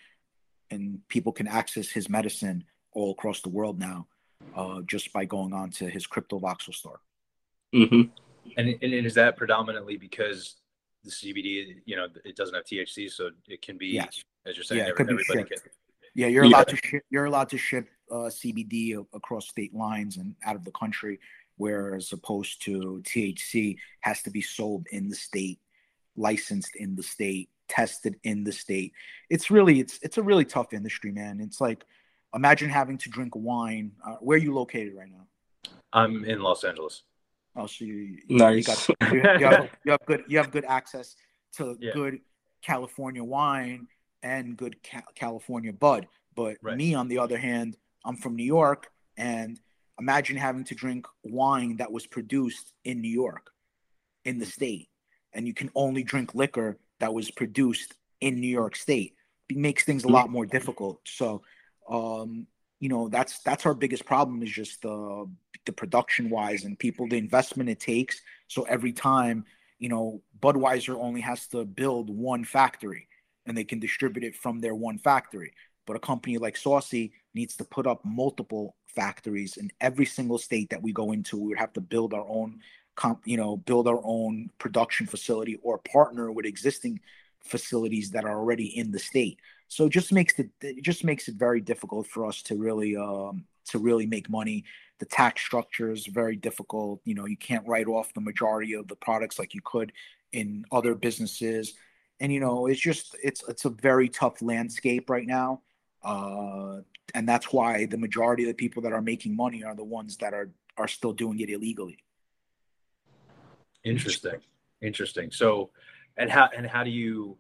and 0.72 1.00
people 1.08 1.32
can 1.32 1.48
access 1.48 1.90
his 1.90 2.10
medicine 2.10 2.64
all 2.94 3.12
across 3.12 3.42
the 3.42 3.50
world 3.50 3.80
now, 3.80 4.08
uh, 4.56 4.82
just 4.86 5.12
by 5.14 5.26
going 5.26 5.54
on 5.54 5.70
to 5.72 5.90
his 5.90 6.06
crypto 6.08 6.40
voxel 6.40 6.74
store. 6.74 7.00
Mm-hmm. 7.74 8.02
And, 8.58 8.70
and 8.82 8.94
is 9.06 9.14
that 9.16 9.38
predominantly 9.38 9.98
because 9.98 10.56
the 11.04 11.12
CBD, 11.12 11.78
you 11.86 11.96
know, 11.96 12.08
it 12.26 12.36
doesn't 12.36 12.56
have 12.56 12.66
THC, 12.66 13.12
so 13.12 13.30
it 13.48 13.62
can 13.62 13.78
be, 13.78 13.88
Yes. 13.88 14.24
as 14.46 14.56
you're 14.56 14.64
saying, 14.64 14.80
Yeah, 14.82 14.90
every, 14.90 15.04
everybody 15.04 15.24
shipped. 15.24 15.64
can. 15.64 15.72
Yeah, 16.20 16.28
you're 16.28 16.44
Yeah. 16.44 16.50
allowed 16.58 16.68
to 16.68 16.76
ship. 16.76 17.04
You're 17.10 17.26
allowed 17.26 17.50
to 17.50 17.58
ship 17.58 17.90
uh, 18.12 18.30
CBD 18.40 18.98
across 19.14 19.48
state 19.48 19.74
lines 19.74 20.18
and 20.18 20.36
out 20.44 20.58
of 20.58 20.66
the 20.66 20.72
country, 20.72 21.18
whereas 21.56 22.12
opposed 22.12 22.62
to 22.64 23.02
THC 23.06 23.78
has 24.02 24.22
to 24.24 24.30
be 24.30 24.42
sold 24.42 24.86
in 24.92 25.08
the 25.08 25.16
state, 25.16 25.60
licensed 26.18 26.76
in 26.76 26.96
the 26.98 27.04
state, 27.04 27.50
tested 27.70 28.20
in 28.26 28.44
the 28.44 28.52
state. 28.52 28.92
It's 29.30 29.50
really 29.50 29.80
it's 29.80 29.98
it's 30.02 30.18
a 30.18 30.22
really 30.22 30.44
tough 30.44 30.74
industry, 30.74 31.12
man. 31.14 31.40
It's 31.40 31.62
like 31.62 31.86
imagine 32.34 32.70
having 32.70 32.98
to 32.98 33.10
drink 33.10 33.32
wine. 33.36 33.94
Uh, 34.06 34.16
where 34.20 34.36
are 34.36 34.42
you 34.48 34.54
located 34.54 34.96
right 34.96 35.10
now? 35.10 35.26
I'm 35.94 36.26
in 36.26 36.42
Los 36.42 36.66
Angeles. 36.66 37.04
Oh, 37.56 37.66
so 37.66 37.86
you, 37.86 37.94
you- 38.28 38.38
Nice. 38.38 38.68
You, 38.90 38.96
got, 39.00 39.14
you, 39.14 39.18
you 39.22 39.46
have, 39.46 39.70
you 39.86 39.92
have 39.92 40.06
good 40.06 40.24
you 40.28 40.38
have 40.38 40.52
good 40.52 40.66
access 40.66 41.16
to 41.54 41.78
Yeah. 41.80 41.94
good 41.94 42.20
California 42.62 43.24
wine 43.24 43.88
and 44.24 44.58
good 44.58 44.82
ca- 44.84 45.04
California 45.16 45.74
bud. 45.74 46.08
But 46.36 46.58
Right. 46.62 46.78
me, 46.78 46.94
on 46.94 47.08
the 47.08 47.20
other 47.20 47.38
hand, 47.38 47.78
I'm 48.06 48.16
from 48.16 48.36
New 48.36 48.46
York, 48.46 48.92
and 49.18 49.60
imagine 50.00 50.38
having 50.38 50.64
to 50.66 50.76
drink 50.76 51.06
wine 51.24 51.78
that 51.78 51.92
was 51.92 52.08
produced 52.08 52.74
in 52.84 53.02
New 53.02 53.12
York, 53.12 53.52
in 54.26 54.40
the 54.40 54.46
state, 54.46 54.90
and 55.34 55.48
you 55.48 55.54
can 55.54 55.70
only 55.76 56.04
drink 56.04 56.34
liquor 56.34 56.80
that 57.00 57.14
was 57.14 57.32
produced 57.32 57.96
in 58.22 58.40
New 58.40 58.48
York 58.48 58.76
State. 58.76 59.16
It 59.50 59.58
makes 59.58 59.84
things 59.84 60.04
a 60.04 60.10
lot 60.10 60.30
more 60.30 60.46
difficult. 60.46 61.02
So, 61.08 61.42
um, 61.90 62.48
you 62.80 62.90
know, 62.90 63.10
that's 63.10 63.40
that's 63.40 63.66
our 63.66 63.74
biggest 63.74 64.06
problem 64.06 64.42
is 64.44 64.52
just 64.52 64.86
uh, 64.86 65.26
the 65.66 65.74
production 65.74 66.30
wise 66.30 66.64
and 66.64 66.78
people 66.78 67.08
the 67.08 67.18
investment 67.18 67.70
it 67.70 67.80
takes. 67.80 68.22
So 68.48 68.64
every 68.64 68.94
time, 68.94 69.46
you 69.80 69.90
know, 69.90 70.22
Budweiser 70.40 70.96
only 70.96 71.22
has 71.22 71.48
to 71.48 71.66
build 71.66 72.10
one 72.10 72.44
factory 72.46 73.08
and 73.50 73.58
they 73.58 73.64
can 73.64 73.80
distribute 73.80 74.24
it 74.24 74.36
from 74.36 74.60
their 74.60 74.76
one 74.76 74.98
factory. 74.98 75.52
But 75.86 75.96
a 75.96 76.00
company 76.00 76.38
like 76.38 76.56
Saucy 76.56 77.12
needs 77.34 77.58
to 77.58 77.64
put 77.66 77.88
up 77.88 78.06
multiple 78.06 78.76
factories 78.86 79.58
in 79.58 79.72
every 79.82 80.06
single 80.06 80.38
state 80.38 80.70
that 80.70 80.84
we 80.84 80.94
go 80.94 81.12
into. 81.12 81.38
We 81.38 81.50
would 81.50 81.58
have 81.58 81.74
to 81.74 81.82
build 81.82 82.14
our 82.14 82.26
own, 82.30 82.60
comp, 82.96 83.22
you 83.26 83.38
know, 83.38 83.58
build 83.58 83.88
our 83.88 84.00
own 84.04 84.52
production 84.60 85.08
facility 85.08 85.58
or 85.64 85.80
partner 85.80 86.32
with 86.32 86.46
existing 86.46 87.00
facilities 87.44 88.12
that 88.12 88.24
are 88.24 88.38
already 88.38 88.78
in 88.78 88.92
the 88.92 89.00
state. 89.00 89.40
So 89.68 89.86
it 89.86 89.92
just 89.92 90.14
makes 90.14 90.36
the 90.36 90.50
it 90.62 90.84
just 90.84 91.04
makes 91.04 91.28
it 91.28 91.36
very 91.36 91.60
difficult 91.60 92.06
for 92.06 92.26
us 92.26 92.44
to 92.44 92.56
really 92.56 92.96
um, 92.96 93.46
to 93.70 93.80
really 93.80 94.06
make 94.06 94.30
money. 94.30 94.66
The 95.00 95.06
tax 95.06 95.42
structure 95.42 95.92
is 95.92 96.06
very 96.06 96.36
difficult. 96.36 97.02
You 97.04 97.16
know, 97.16 97.26
you 97.26 97.38
can't 97.38 97.68
write 97.68 97.88
off 97.88 98.14
the 98.14 98.22
majority 98.22 98.74
of 98.74 98.88
the 98.88 98.96
products 98.96 99.40
like 99.40 99.56
you 99.56 99.62
could 99.64 99.92
in 100.34 100.66
other 100.72 100.94
businesses 100.94 101.74
and 102.20 102.32
you 102.32 102.40
know 102.40 102.68
it's 102.68 102.80
just 102.80 103.16
it's 103.24 103.44
it's 103.48 103.66
a 103.66 103.70
very 103.70 104.10
tough 104.10 104.42
landscape 104.42 105.10
right 105.10 105.28
now 105.28 105.62
uh 106.04 106.78
and 107.16 107.28
that's 107.28 107.52
why 107.52 107.86
the 107.86 107.98
majority 107.98 108.44
of 108.44 108.48
the 108.48 108.54
people 108.54 108.82
that 108.82 108.94
are 108.94 109.02
making 109.02 109.36
money 109.36 109.64
are 109.64 109.76
the 109.76 109.84
ones 109.84 110.18
that 110.18 110.34
are 110.34 110.50
are 110.78 110.88
still 110.88 111.14
doing 111.14 111.40
it 111.40 111.50
illegally 111.50 111.98
Interesting. 113.84 114.40
Interesting. 114.82 115.32
So, 115.32 115.70
and 116.18 116.30
how, 116.30 116.50
and 116.56 116.68
how 116.68 116.84
do 116.84 116.90
you, 116.90 117.38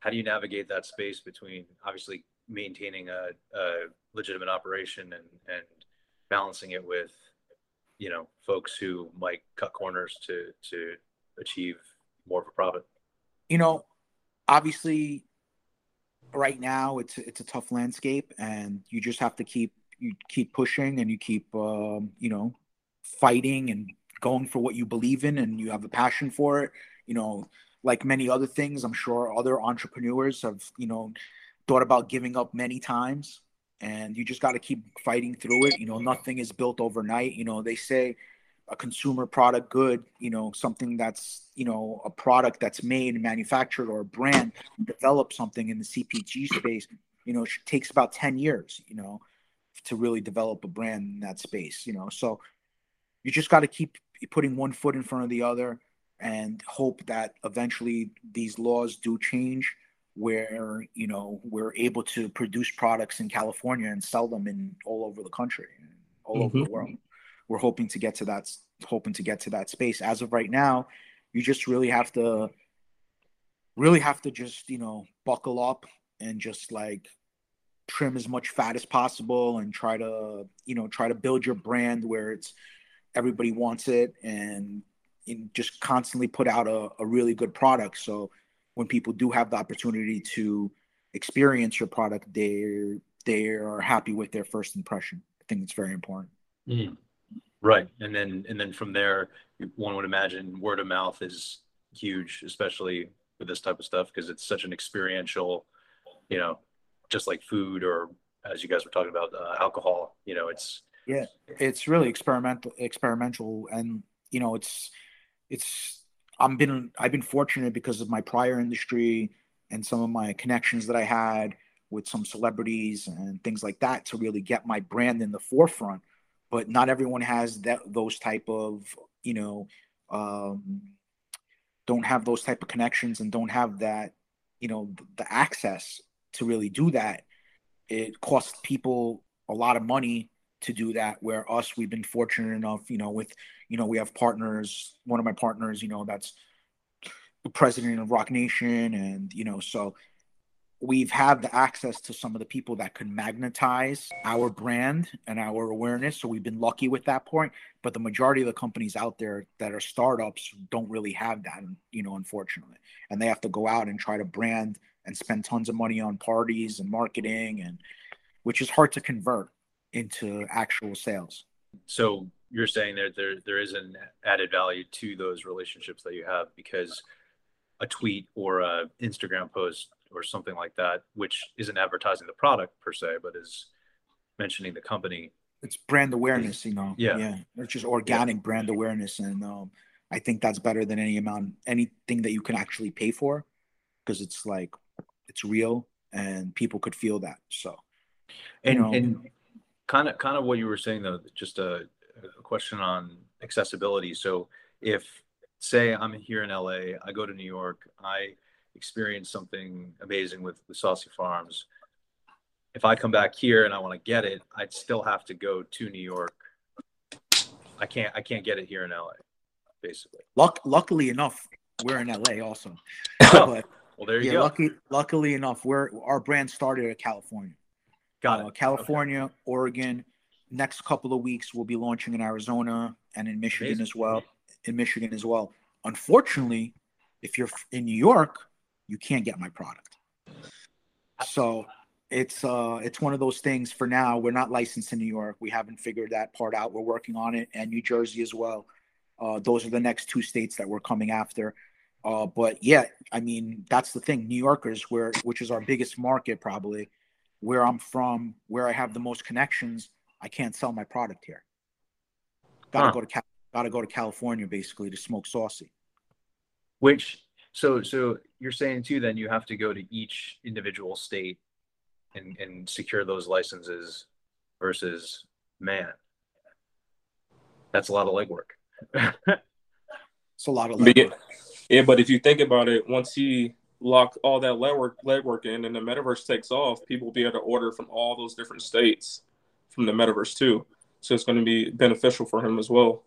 how 0.00 0.10
do 0.10 0.16
you 0.16 0.22
navigate 0.22 0.68
that 0.68 0.86
space 0.86 1.20
between 1.20 1.66
obviously 1.84 2.24
maintaining 2.48 3.08
a, 3.10 3.28
a 3.54 3.72
legitimate 4.14 4.48
operation 4.48 5.12
and, 5.12 5.24
and 5.48 5.64
balancing 6.30 6.70
it 6.70 6.82
with, 6.82 7.12
you 7.98 8.08
know, 8.08 8.26
folks 8.46 8.76
who 8.76 9.10
might 9.18 9.42
cut 9.56 9.72
corners 9.74 10.16
to, 10.26 10.46
to 10.70 10.94
achieve 11.38 11.76
more 12.26 12.40
of 12.40 12.48
a 12.48 12.52
profit? 12.52 12.86
you 13.48 13.58
know 13.58 13.84
obviously 14.48 15.24
right 16.34 16.60
now 16.60 16.98
it's 16.98 17.18
it's 17.18 17.40
a 17.40 17.44
tough 17.44 17.72
landscape 17.72 18.32
and 18.38 18.82
you 18.90 19.00
just 19.00 19.20
have 19.20 19.36
to 19.36 19.44
keep 19.44 19.72
you 19.98 20.12
keep 20.28 20.52
pushing 20.52 21.00
and 21.00 21.10
you 21.10 21.18
keep 21.18 21.46
um, 21.54 22.10
you 22.18 22.28
know 22.28 22.54
fighting 23.20 23.70
and 23.70 23.90
going 24.20 24.46
for 24.46 24.58
what 24.58 24.74
you 24.74 24.84
believe 24.84 25.24
in 25.24 25.38
and 25.38 25.60
you 25.60 25.70
have 25.70 25.84
a 25.84 25.88
passion 25.88 26.30
for 26.30 26.62
it. 26.62 26.70
You 27.06 27.14
know 27.14 27.48
like 27.82 28.04
many 28.04 28.28
other 28.28 28.48
things 28.48 28.82
i'm 28.82 28.92
sure 28.92 29.38
other 29.38 29.60
entrepreneurs 29.62 30.42
have 30.42 30.60
you 30.76 30.88
know 30.88 31.12
thought 31.68 31.82
about 31.82 32.08
giving 32.08 32.36
up 32.36 32.52
many 32.52 32.80
times 32.80 33.42
and 33.80 34.16
you 34.16 34.24
just 34.24 34.40
got 34.40 34.52
to 34.52 34.58
keep 34.58 34.82
fighting 35.04 35.34
through 35.34 35.66
it. 35.66 35.78
You 35.78 35.86
know 35.86 35.98
nothing 35.98 36.38
is 36.38 36.52
built 36.52 36.80
overnight. 36.80 37.34
You 37.34 37.44
know 37.44 37.62
they 37.62 37.74
say 37.74 38.16
a 38.68 38.76
consumer 38.76 39.26
product 39.26 39.70
good 39.70 40.02
you 40.18 40.30
know 40.30 40.50
something 40.52 40.96
that's 40.96 41.48
you 41.54 41.64
know 41.64 42.00
a 42.04 42.10
product 42.10 42.58
that's 42.58 42.82
made 42.82 43.14
and 43.14 43.22
manufactured 43.22 43.88
or 43.88 44.00
a 44.00 44.04
brand 44.04 44.50
develop 44.84 45.32
something 45.32 45.68
in 45.68 45.78
the 45.78 45.84
cpg 45.84 46.48
space 46.48 46.88
you 47.24 47.32
know 47.32 47.44
it 47.44 47.50
takes 47.64 47.90
about 47.90 48.12
10 48.12 48.38
years 48.38 48.80
you 48.88 48.96
know 48.96 49.20
to 49.84 49.96
really 49.96 50.20
develop 50.20 50.64
a 50.64 50.68
brand 50.68 51.14
in 51.14 51.20
that 51.20 51.38
space 51.38 51.86
you 51.86 51.92
know. 51.92 52.08
So 52.08 52.40
you 53.22 53.30
just 53.30 53.50
got 53.50 53.60
to 53.60 53.66
keep 53.66 53.96
putting 54.30 54.56
one 54.56 54.72
foot 54.72 54.94
in 54.94 55.02
front 55.02 55.24
of 55.24 55.30
the 55.30 55.42
other 55.42 55.78
and 56.20 56.62
hope 56.66 57.04
that 57.06 57.34
eventually 57.44 58.10
these 58.32 58.58
laws 58.58 58.96
do 58.96 59.18
change 59.18 59.74
where 60.14 60.86
you 60.94 61.06
know 61.06 61.40
we're 61.44 61.74
able 61.74 62.02
to 62.02 62.26
produce 62.30 62.70
products 62.70 63.20
in 63.20 63.28
california 63.28 63.90
and 63.90 64.02
sell 64.02 64.26
them 64.26 64.46
in 64.46 64.74
all 64.86 65.04
over 65.04 65.22
the 65.22 65.28
country 65.28 65.66
all 66.24 66.44
over 66.44 66.58
the 66.58 66.64
mm-hmm. 66.64 66.72
world 66.72 66.90
we're 67.48 67.58
hoping 67.58 67.88
to 67.88 67.98
get 67.98 68.16
to 68.16 68.24
that 68.24 68.50
hoping 68.86 69.12
to 69.14 69.22
get 69.22 69.40
to 69.40 69.50
that 69.50 69.70
space. 69.70 70.00
As 70.00 70.22
of 70.22 70.32
right 70.32 70.50
now 70.50 70.88
you 71.32 71.42
just 71.42 71.66
really 71.66 71.90
have 71.90 72.10
to 72.12 72.48
really 73.76 74.00
have 74.00 74.22
to 74.22 74.30
just 74.30 74.68
you 74.70 74.78
know 74.78 75.06
buckle 75.24 75.62
up 75.62 75.84
and 76.20 76.40
just 76.40 76.72
like 76.72 77.08
trim 77.88 78.16
as 78.16 78.28
much 78.28 78.48
fat 78.48 78.74
as 78.74 78.84
possible 78.84 79.58
and 79.58 79.72
try 79.72 79.96
to 79.96 80.48
you 80.64 80.74
know 80.74 80.88
try 80.88 81.08
to 81.08 81.14
build 81.14 81.44
your 81.44 81.54
brand 81.54 82.04
where 82.04 82.32
it's 82.32 82.54
everybody 83.14 83.52
wants 83.52 83.88
it 83.88 84.14
and, 84.22 84.82
and 85.26 85.50
just 85.54 85.80
constantly 85.80 86.26
put 86.26 86.46
out 86.46 86.68
a, 86.68 86.88
a 86.98 87.06
really 87.06 87.34
good 87.34 87.54
product. 87.54 87.98
So 87.98 88.30
when 88.74 88.86
people 88.86 89.12
do 89.12 89.30
have 89.30 89.50
the 89.50 89.56
opportunity 89.56 90.20
to 90.34 90.70
experience 91.14 91.80
your 91.80 91.86
product 91.86 92.32
they're 92.32 92.96
they 93.24 93.48
are 93.48 93.80
happy 93.80 94.12
with 94.12 94.30
their 94.32 94.44
first 94.44 94.76
impression. 94.76 95.22
I 95.40 95.44
think 95.48 95.62
it's 95.62 95.72
very 95.72 95.92
important 95.92 96.30
mm. 96.68 96.96
Right. 97.62 97.88
And 98.00 98.14
then, 98.14 98.44
and 98.48 98.60
then 98.60 98.72
from 98.72 98.92
there, 98.92 99.30
one 99.76 99.96
would 99.96 100.04
imagine 100.04 100.60
word 100.60 100.80
of 100.80 100.86
mouth 100.86 101.22
is 101.22 101.60
huge, 101.94 102.42
especially 102.44 103.10
with 103.38 103.48
this 103.48 103.60
type 103.60 103.78
of 103.78 103.84
stuff, 103.84 104.08
because 104.12 104.30
it's 104.30 104.46
such 104.46 104.64
an 104.64 104.72
experiential, 104.72 105.66
you 106.28 106.38
know, 106.38 106.58
just 107.10 107.26
like 107.26 107.42
food 107.42 107.82
or 107.82 108.08
as 108.44 108.62
you 108.62 108.68
guys 108.68 108.84
were 108.84 108.90
talking 108.90 109.10
about, 109.10 109.32
uh, 109.34 109.54
alcohol, 109.60 110.16
you 110.24 110.34
know, 110.34 110.48
it's, 110.48 110.82
yeah 111.06 111.24
it's 111.46 111.88
really 111.88 112.08
experimental 112.08 112.72
experimental 112.78 113.68
and 113.72 114.02
you 114.30 114.40
know 114.40 114.54
it's 114.54 114.90
it's 115.48 116.02
i'm 116.38 116.56
been 116.56 116.90
i've 116.98 117.12
been 117.12 117.22
fortunate 117.22 117.72
because 117.72 118.00
of 118.00 118.10
my 118.10 118.20
prior 118.20 118.60
industry 118.60 119.30
and 119.70 119.86
some 119.86 120.02
of 120.02 120.10
my 120.10 120.32
connections 120.34 120.86
that 120.86 120.96
i 120.96 121.02
had 121.02 121.54
with 121.90 122.08
some 122.08 122.24
celebrities 122.24 123.06
and 123.06 123.42
things 123.44 123.62
like 123.62 123.78
that 123.78 124.04
to 124.04 124.16
really 124.16 124.40
get 124.40 124.66
my 124.66 124.80
brand 124.80 125.22
in 125.22 125.30
the 125.30 125.38
forefront 125.38 126.02
but 126.50 126.68
not 126.68 126.88
everyone 126.88 127.20
has 127.20 127.60
that 127.62 127.80
those 127.86 128.18
type 128.18 128.48
of 128.48 128.84
you 129.22 129.34
know 129.34 129.66
um 130.10 130.82
don't 131.86 132.04
have 132.04 132.24
those 132.24 132.42
type 132.42 132.62
of 132.62 132.68
connections 132.68 133.20
and 133.20 133.30
don't 133.32 133.50
have 133.50 133.78
that 133.80 134.12
you 134.60 134.68
know 134.68 134.92
the 135.16 135.32
access 135.32 136.00
to 136.34 136.44
really 136.44 136.68
do 136.68 136.90
that. 136.90 137.22
It 137.88 138.20
costs 138.20 138.58
people 138.62 139.22
a 139.48 139.54
lot 139.54 139.76
of 139.76 139.82
money 139.82 140.30
to 140.62 140.72
do 140.72 140.94
that 140.94 141.18
where 141.20 141.50
us 141.50 141.76
we've 141.76 141.90
been 141.90 142.02
fortunate 142.02 142.54
enough 142.54 142.90
you 142.90 142.96
know 142.96 143.10
with 143.10 143.30
you 143.68 143.76
know 143.76 143.86
we 143.86 143.98
have 143.98 144.14
partners 144.14 144.96
one 145.04 145.20
of 145.20 145.26
my 145.26 145.32
partners 145.32 145.82
you 145.82 145.88
know 145.88 146.04
that's 146.04 146.32
the 147.44 147.50
president 147.50 148.00
of 148.00 148.10
Roc 148.10 148.30
Nation 148.30 148.94
and 148.94 149.32
you 149.32 149.44
know 149.44 149.60
so 149.60 149.94
we've 150.80 151.10
had 151.10 151.40
the 151.40 151.54
access 151.54 152.00
to 152.02 152.12
some 152.12 152.34
of 152.34 152.38
the 152.38 152.44
people 152.44 152.76
that 152.76 152.94
could 152.94 153.08
magnetize 153.08 154.08
our 154.24 154.50
brand 154.50 155.08
and 155.26 155.38
our 155.38 155.70
awareness 155.70 156.20
so 156.20 156.28
we've 156.28 156.42
been 156.42 156.60
lucky 156.60 156.88
with 156.88 157.04
that 157.04 157.24
point 157.24 157.52
but 157.82 157.94
the 157.94 158.00
majority 158.00 158.42
of 158.42 158.46
the 158.46 158.52
companies 158.52 158.94
out 158.96 159.18
there 159.18 159.46
that 159.58 159.72
are 159.72 159.80
startups 159.80 160.52
don't 160.70 160.88
really 160.90 161.12
have 161.12 161.42
that 161.42 161.60
you 161.92 162.02
know 162.02 162.16
unfortunately 162.16 162.76
and 163.10 163.20
they 163.20 163.26
have 163.26 163.40
to 163.40 163.48
go 163.48 163.66
out 163.66 163.88
and 163.88 163.98
try 163.98 164.18
to 164.18 164.24
brand 164.24 164.78
and 165.06 165.16
spend 165.16 165.44
tons 165.44 165.68
of 165.68 165.74
money 165.74 166.00
on 166.00 166.16
parties 166.18 166.80
and 166.80 166.90
marketing 166.90 167.62
and 167.62 167.78
which 168.42 168.60
is 168.60 168.68
hard 168.68 168.92
to 168.92 169.00
convert 169.00 169.48
into 169.92 170.46
actual 170.50 170.94
sales. 170.94 171.46
so 171.86 172.26
you're 172.50 172.66
saying 172.66 172.94
there, 172.94 173.10
there, 173.16 173.34
there 173.44 173.58
is 173.60 173.72
an 173.72 173.96
added 174.24 174.50
value 174.50 174.84
to 174.92 175.16
those 175.16 175.44
relationships 175.44 176.02
that 176.04 176.14
you 176.14 176.24
have 176.24 176.46
because 176.54 177.02
a 177.80 177.86
tweet 177.86 178.28
or 178.34 178.60
a 178.60 178.84
Instagram 179.02 179.52
post 179.52 179.88
or 180.12 180.22
something 180.22 180.54
like 180.54 180.74
that, 180.76 181.02
which 181.14 181.42
isn't 181.58 181.76
advertising 181.76 182.26
the 182.26 182.32
product 182.32 182.72
per 182.80 182.92
se, 182.92 183.16
but 183.22 183.32
is 183.36 183.66
mentioning 184.38 184.74
the 184.74 184.80
company. 184.80 185.32
It's 185.62 185.76
brand 185.76 186.14
awareness, 186.14 186.64
you 186.64 186.74
know. 186.74 186.94
Yeah. 186.98 187.16
Yeah. 187.16 187.38
It's 187.56 187.72
just 187.72 187.84
organic 187.84 188.42
brand 188.42 188.68
awareness. 188.68 189.18
And 189.18 189.42
um, 189.42 189.70
I 190.10 190.18
think 190.18 190.42
that's 190.42 190.58
better 190.58 190.84
than 190.84 190.98
any 190.98 191.16
amount, 191.16 191.54
anything 191.66 192.22
that 192.22 192.32
you 192.32 192.40
can 192.40 192.56
actually 192.56 192.90
pay 192.90 193.10
for, 193.10 193.44
because 194.04 194.20
it's 194.20 194.46
like 194.46 194.70
it's 195.28 195.44
real 195.44 195.88
and 196.12 196.54
people 196.54 196.80
could 196.80 196.94
feel 196.94 197.18
that. 197.20 197.38
So, 197.48 197.76
and 198.64 198.80
know, 198.80 198.92
and 198.92 199.30
kind 199.86 200.08
of 200.08 200.18
kind 200.18 200.36
of 200.36 200.44
what 200.44 200.58
you 200.58 200.66
were 200.66 200.76
saying 200.76 201.02
though, 201.02 201.20
just 201.34 201.58
a, 201.58 201.88
a 202.38 202.42
question 202.42 202.80
on 202.80 203.16
accessibility. 203.42 204.14
So, 204.14 204.48
if 204.80 205.04
say 205.58 205.94
I'm 205.94 206.12
here 206.12 206.42
in 206.42 206.50
LA, 206.50 206.96
I 207.04 207.12
go 207.12 207.26
to 207.26 207.32
New 207.32 207.44
York, 207.44 207.90
I 208.02 208.34
experience 208.76 209.30
something 209.30 209.92
amazing 210.02 210.42
with, 210.42 210.60
with 210.68 210.76
Saucy 210.76 211.10
Farms. 211.16 211.66
If 212.74 212.84
I 212.84 212.94
come 212.94 213.10
back 213.10 213.34
here 213.34 213.64
and 213.64 213.72
I 213.72 213.78
want 213.78 213.94
to 213.94 214.10
get 214.10 214.24
it, 214.24 214.42
I'd 214.54 214.72
still 214.72 215.02
have 215.02 215.24
to 215.26 215.34
go 215.34 215.62
to 215.62 215.90
New 215.90 216.02
York. 216.02 216.34
I 217.78 217.86
can't 217.86 218.12
I 218.14 218.20
can't 218.22 218.44
get 218.44 218.58
it 218.58 218.68
here 218.68 218.84
in 218.84 218.90
LA, 218.90 219.12
basically. 219.82 220.20
Luck, 220.34 220.60
luckily 220.64 221.08
enough, 221.08 221.46
we're 221.84 221.98
in 221.98 222.08
LA 222.08 222.44
also. 222.44 222.74
Oh, 223.22 223.26
but, 223.32 223.64
well, 223.96 224.06
there 224.06 224.20
you 224.20 224.26
yeah, 224.26 224.32
go. 224.32 224.40
Lucky, 224.40 224.70
luckily 224.90 225.34
enough, 225.34 225.64
we're 225.64 225.90
our 226.04 226.20
brand 226.20 226.50
started 226.50 226.86
in 226.86 226.94
California. 226.96 227.54
Got 228.22 228.42
uh, 228.42 228.46
it. 228.48 228.54
California, 228.54 229.24
okay. 229.24 229.34
Oregon. 229.44 230.04
Next 230.50 230.84
couple 230.84 231.12
of 231.12 231.22
weeks, 231.22 231.52
we'll 231.52 231.64
be 231.64 231.76
launching 231.76 232.14
in 232.14 232.20
Arizona 232.20 232.94
and 233.16 233.26
in 233.26 233.40
Michigan 233.40 233.68
Amazing. 233.68 233.82
as 233.82 233.94
well. 233.94 234.22
In 234.64 234.76
Michigan 234.76 235.12
as 235.12 235.24
well. 235.24 235.52
Unfortunately, 235.84 236.72
if 237.22 237.36
you're 237.36 237.48
in 237.72 237.84
New 237.84 237.96
York, 237.96 238.38
you 238.88 238.98
can't 238.98 239.24
get 239.24 239.38
my 239.38 239.48
product. 239.48 239.96
So 241.26 241.66
it's 242.10 242.44
uh 242.44 242.78
it's 242.82 243.00
one 243.00 243.12
of 243.12 243.20
those 243.20 243.38
things 243.38 243.72
for 243.72 243.86
now. 243.86 244.18
We're 244.18 244.30
not 244.30 244.50
licensed 244.50 244.92
in 244.92 244.98
New 244.98 245.06
York. 245.06 245.36
We 245.40 245.50
haven't 245.50 245.80
figured 245.80 246.10
that 246.10 246.32
part 246.34 246.54
out. 246.54 246.72
We're 246.72 246.82
working 246.82 247.16
on 247.16 247.34
it 247.34 247.48
and 247.54 247.70
New 247.70 247.82
Jersey 247.82 248.22
as 248.22 248.32
well. 248.32 248.66
Uh, 249.18 249.40
those 249.40 249.64
are 249.64 249.70
the 249.70 249.80
next 249.80 250.08
two 250.08 250.22
states 250.22 250.56
that 250.56 250.68
we're 250.68 250.80
coming 250.80 251.10
after. 251.10 251.54
Uh, 252.04 252.26
but 252.26 252.62
yeah, 252.62 252.84
I 253.10 253.20
mean 253.20 253.64
that's 253.68 253.92
the 253.92 254.00
thing. 254.00 254.28
New 254.28 254.36
Yorkers, 254.36 254.84
where 254.84 255.10
which 255.24 255.40
is 255.40 255.50
our 255.50 255.60
biggest 255.60 255.98
market 255.98 256.40
probably, 256.40 256.90
where 257.40 257.66
I'm 257.66 257.78
from, 257.78 258.34
where 258.46 258.68
I 258.68 258.72
have 258.72 258.94
the 258.94 259.00
most 259.00 259.24
connections, 259.24 259.90
I 260.20 260.28
can't 260.28 260.54
sell 260.54 260.72
my 260.72 260.84
product 260.84 261.24
here. 261.24 261.42
Gotta 262.70 262.86
huh. 262.86 262.92
go 262.92 263.00
to 263.00 263.22
gotta 263.52 263.70
go 263.70 263.80
to 263.80 263.86
California 263.86 264.46
basically 264.46 264.90
to 264.90 264.96
smoke 264.96 265.26
saucy. 265.26 265.72
Which 266.78 267.25
so 267.56 267.80
so 267.80 268.18
you're 268.38 268.52
saying 268.52 268.82
too 268.82 269.00
then 269.00 269.16
you 269.16 269.30
have 269.30 269.46
to 269.46 269.56
go 269.56 269.72
to 269.72 269.82
each 269.90 270.38
individual 270.44 270.94
state 270.94 271.38
and, 272.14 272.36
and 272.38 272.68
secure 272.68 273.02
those 273.04 273.26
licenses 273.26 274.04
versus 274.60 275.24
man. 275.58 275.88
That's 277.72 277.88
a 277.88 277.92
lot 277.92 278.08
of 278.08 278.12
legwork. 278.12 278.52
it's 278.94 280.46
a 280.46 280.50
lot 280.50 280.70
of 280.70 280.78
legwork. 280.78 281.12
Yeah, 281.70 281.82
but 281.82 281.98
if 281.98 282.10
you 282.10 282.18
think 282.18 282.40
about 282.40 282.68
it, 282.68 282.88
once 282.88 283.14
he 283.14 283.54
lock 283.80 284.16
all 284.22 284.38
that 284.40 284.54
legwork 284.54 284.92
legwork 285.04 285.46
in 285.46 285.64
and 285.64 285.74
the 285.74 285.80
metaverse 285.80 286.26
takes 286.26 286.50
off, 286.50 286.84
people 286.86 287.06
will 287.06 287.12
be 287.12 287.22
able 287.22 287.32
to 287.32 287.38
order 287.38 287.72
from 287.72 287.86
all 287.90 288.16
those 288.16 288.34
different 288.34 288.62
states 288.62 289.22
from 289.70 289.86
the 289.86 289.92
metaverse 289.92 290.36
too. 290.36 290.66
So 291.00 291.14
it's 291.14 291.24
going 291.24 291.38
to 291.38 291.44
be 291.44 291.70
beneficial 291.70 292.26
for 292.26 292.44
him 292.44 292.58
as 292.58 292.68
well. 292.68 293.04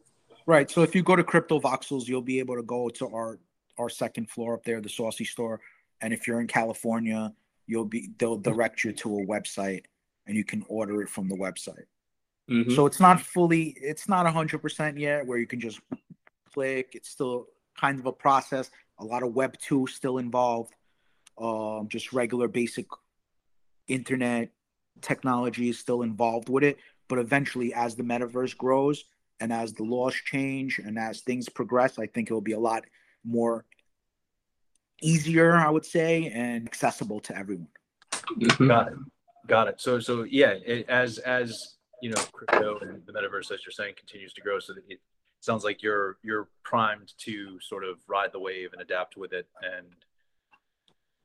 Right. 0.47 0.69
So 0.71 0.81
if 0.81 0.95
you 0.95 1.03
go 1.03 1.15
to 1.15 1.23
Crypto 1.23 1.59
Voxels, 1.59 2.07
you'll 2.07 2.23
be 2.23 2.39
able 2.39 2.55
to 2.55 2.63
go 2.63 2.89
to 2.89 3.07
our 3.07 3.37
our 3.79 3.89
second 3.89 4.29
floor 4.29 4.53
up 4.53 4.63
there, 4.63 4.81
the 4.81 4.89
Saucy 4.89 5.25
Store. 5.25 5.61
And 6.01 6.13
if 6.13 6.27
you're 6.27 6.41
in 6.41 6.47
California, 6.47 7.33
you'll 7.65 7.85
be 7.85 8.09
they'll 8.17 8.37
direct 8.37 8.83
you 8.83 8.91
to 8.93 9.19
a 9.19 9.25
website 9.25 9.85
and 10.27 10.35
you 10.37 10.43
can 10.43 10.63
order 10.67 11.01
it 11.01 11.09
from 11.09 11.27
the 11.27 11.35
website. 11.35 11.85
Mm-hmm. 12.49 12.73
So 12.75 12.85
it's 12.85 12.99
not 12.99 13.21
fully, 13.21 13.75
it's 13.81 14.07
not 14.07 14.31
hundred 14.31 14.59
percent 14.59 14.97
yet 14.97 15.25
where 15.25 15.37
you 15.37 15.47
can 15.47 15.59
just 15.59 15.79
click. 16.53 16.91
It's 16.93 17.09
still 17.09 17.47
kind 17.79 17.99
of 17.99 18.05
a 18.05 18.11
process. 18.11 18.69
A 18.99 19.05
lot 19.05 19.23
of 19.23 19.33
Web 19.33 19.57
two 19.57 19.87
still 19.87 20.17
involved. 20.17 20.73
Um, 21.37 21.87
just 21.87 22.11
regular 22.11 22.47
basic 22.47 22.85
internet 23.87 24.51
technology 25.01 25.69
is 25.69 25.79
still 25.79 26.01
involved 26.01 26.49
with 26.49 26.63
it. 26.63 26.77
But 27.07 27.19
eventually, 27.19 27.73
as 27.73 27.95
the 27.95 28.03
metaverse 28.03 28.55
grows 28.57 29.05
and 29.39 29.53
as 29.53 29.73
the 29.73 29.83
laws 29.83 30.15
change 30.15 30.79
and 30.79 30.99
as 30.99 31.21
things 31.21 31.49
progress, 31.49 31.97
I 31.97 32.07
think 32.07 32.29
it 32.29 32.33
will 32.33 32.41
be 32.41 32.53
a 32.53 32.59
lot 32.59 32.83
more 33.23 33.65
easier, 35.01 35.55
I 35.55 35.69
would 35.69 35.85
say, 35.85 36.27
and 36.33 36.67
accessible 36.67 37.19
to 37.21 37.37
everyone. 37.37 37.67
Mm-hmm. 38.11 38.67
Got 38.67 38.87
it. 38.89 38.93
Got 39.47 39.67
it. 39.67 39.81
So, 39.81 39.99
so 39.99 40.23
yeah, 40.23 40.53
it, 40.65 40.87
as 40.89 41.17
as 41.19 41.77
you 42.01 42.11
know, 42.11 42.21
crypto 42.31 42.79
and 42.79 43.01
the 43.05 43.13
metaverse, 43.13 43.51
as 43.51 43.61
you're 43.65 43.71
saying, 43.71 43.95
continues 43.97 44.33
to 44.33 44.41
grow. 44.41 44.59
So 44.59 44.73
it 44.87 44.99
sounds 45.39 45.63
like 45.63 45.81
you're 45.81 46.17
you're 46.23 46.49
primed 46.63 47.13
to 47.19 47.59
sort 47.59 47.83
of 47.83 47.97
ride 48.07 48.31
the 48.31 48.39
wave 48.39 48.73
and 48.73 48.81
adapt 48.81 49.17
with 49.17 49.33
it 49.33 49.47
and 49.61 49.87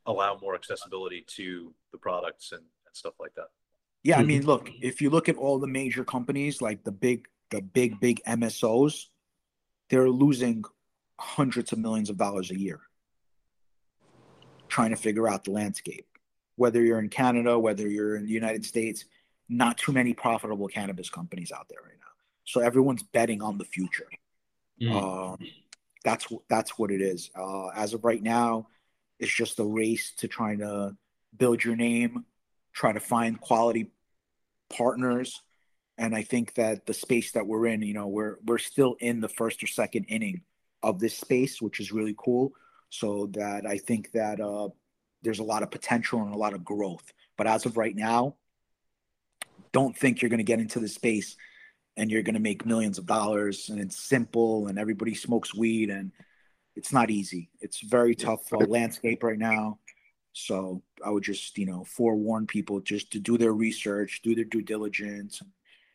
allow 0.07 0.39
more 0.41 0.55
accessibility 0.55 1.25
to 1.27 1.73
the 1.93 1.99
products 1.99 2.53
and, 2.53 2.61
and 2.61 2.97
stuff 2.97 3.15
like 3.21 3.35
that. 3.35 3.49
Yeah, 4.03 4.19
I 4.19 4.23
mean, 4.23 4.41
mm-hmm. 4.41 4.49
look, 4.49 4.71
if 4.83 5.01
you 5.01 5.09
look 5.09 5.31
at 5.31 5.37
all 5.37 5.59
the 5.59 5.67
major 5.67 6.05
companies, 6.05 6.61
like 6.61 6.85
the 6.85 6.93
big, 6.93 7.27
the 7.51 7.63
big, 7.63 8.01
big 8.01 8.21
MSOs, 8.27 9.07
they're 9.89 10.11
losing 10.11 10.63
hundreds 11.19 11.73
of 11.73 11.79
millions 11.79 12.11
of 12.11 12.17
dollars 12.17 12.51
a 12.51 12.59
year 12.59 12.81
trying 14.69 14.91
to 14.91 14.97
figure 14.97 15.29
out 15.29 15.45
the 15.45 15.53
landscape. 15.53 16.07
Whether 16.57 16.83
you're 16.83 16.99
in 16.99 17.09
Canada, 17.09 17.59
whether 17.59 17.89
you're 17.89 18.17
in 18.17 18.27
the 18.27 18.33
United 18.33 18.65
States, 18.65 19.05
not 19.49 19.79
too 19.79 19.93
many 19.93 20.15
profitable 20.15 20.69
cannabis 20.69 21.11
companies 21.11 21.53
out 21.53 21.69
there 21.69 21.81
right 21.83 21.99
now. 21.99 22.13
So 22.45 22.61
everyone's 22.61 23.03
betting 23.03 23.43
on 23.43 23.59
the 23.59 23.65
future. 23.65 24.09
Mm. 24.81 24.93
Um, 24.93 25.39
that's 26.05 26.27
that's 26.49 26.79
what 26.79 26.91
it 26.91 27.01
is. 27.01 27.31
Uh, 27.37 27.69
as 27.69 27.95
of 27.95 28.05
right 28.05 28.23
now, 28.23 28.69
it's 29.19 29.33
just 29.33 29.59
a 29.59 29.65
race 29.65 30.13
to 30.19 30.29
trying 30.29 30.59
to 30.59 30.97
build 31.37 31.65
your 31.65 31.77
name, 31.77 32.25
try 32.73 32.93
to 32.93 33.01
find 33.01 33.41
quality 33.41 33.91
partners, 34.69 35.41
and 35.99 36.15
I 36.15 36.23
think 36.23 36.55
that 36.55 36.87
the 36.87 36.95
space 36.95 37.33
that 37.33 37.47
we're 37.47 37.67
in, 37.67 37.83
you 37.83 37.95
know, 37.95 38.09
we're 38.09 38.39
we're 38.45 38.59
still 38.59 38.97
in 39.01 39.21
the 39.21 39.29
first 39.29 39.63
or 39.63 39.67
second 39.67 40.05
inning 40.05 40.43
of 40.85 41.01
this 41.01 41.17
space, 41.17 41.61
which 41.61 41.81
is 41.81 41.93
really 41.93 42.15
cool. 42.19 42.53
So 42.91 43.29
that 43.33 43.67
I 43.67 43.79
think 43.79 44.13
that 44.13 44.41
uh, 44.41 44.69
there's 45.23 45.41
a 45.41 45.45
lot 45.45 45.63
of 45.63 45.71
potential 45.71 46.23
and 46.23 46.33
a 46.33 46.39
lot 46.39 46.55
of 46.55 46.65
growth. 46.65 47.13
But 47.37 47.47
as 47.47 47.67
of 47.67 47.77
right 47.77 47.97
now, 47.97 48.37
don't 49.73 49.97
think 49.97 50.23
you're 50.23 50.29
going 50.29 50.39
to 50.39 50.45
get 50.45 50.61
into 50.61 50.79
the 50.79 50.89
space 50.89 51.37
and 51.97 52.11
you're 52.11 52.23
going 52.23 52.35
to 52.35 52.41
make 52.41 52.67
millions 52.67 52.99
of 52.99 53.07
dollars 53.07 53.71
and 53.71 53.81
it's 53.81 53.99
simple 53.99 54.69
and 54.69 54.79
everybody 54.79 55.15
smokes 55.15 55.55
weed 55.55 55.91
and 55.91 56.13
it's 56.77 56.93
not 56.93 57.11
easy. 57.11 57.51
It's 57.61 57.81
very 57.81 58.15
tough 58.15 58.53
uh, 58.53 58.59
landscape 58.59 59.23
right 59.23 59.39
now. 59.39 59.79
So 60.33 60.83
I 61.05 61.11
would 61.11 61.23
just, 61.23 61.57
you 61.59 61.67
know, 61.67 61.85
forewarn 61.85 62.47
people 62.47 62.81
just 62.81 63.13
to 63.13 63.21
do 63.21 63.39
their 63.39 63.53
research, 63.53 64.21
do 64.23 64.35
their 64.35 64.45
due 64.45 64.63
diligence 64.63 65.41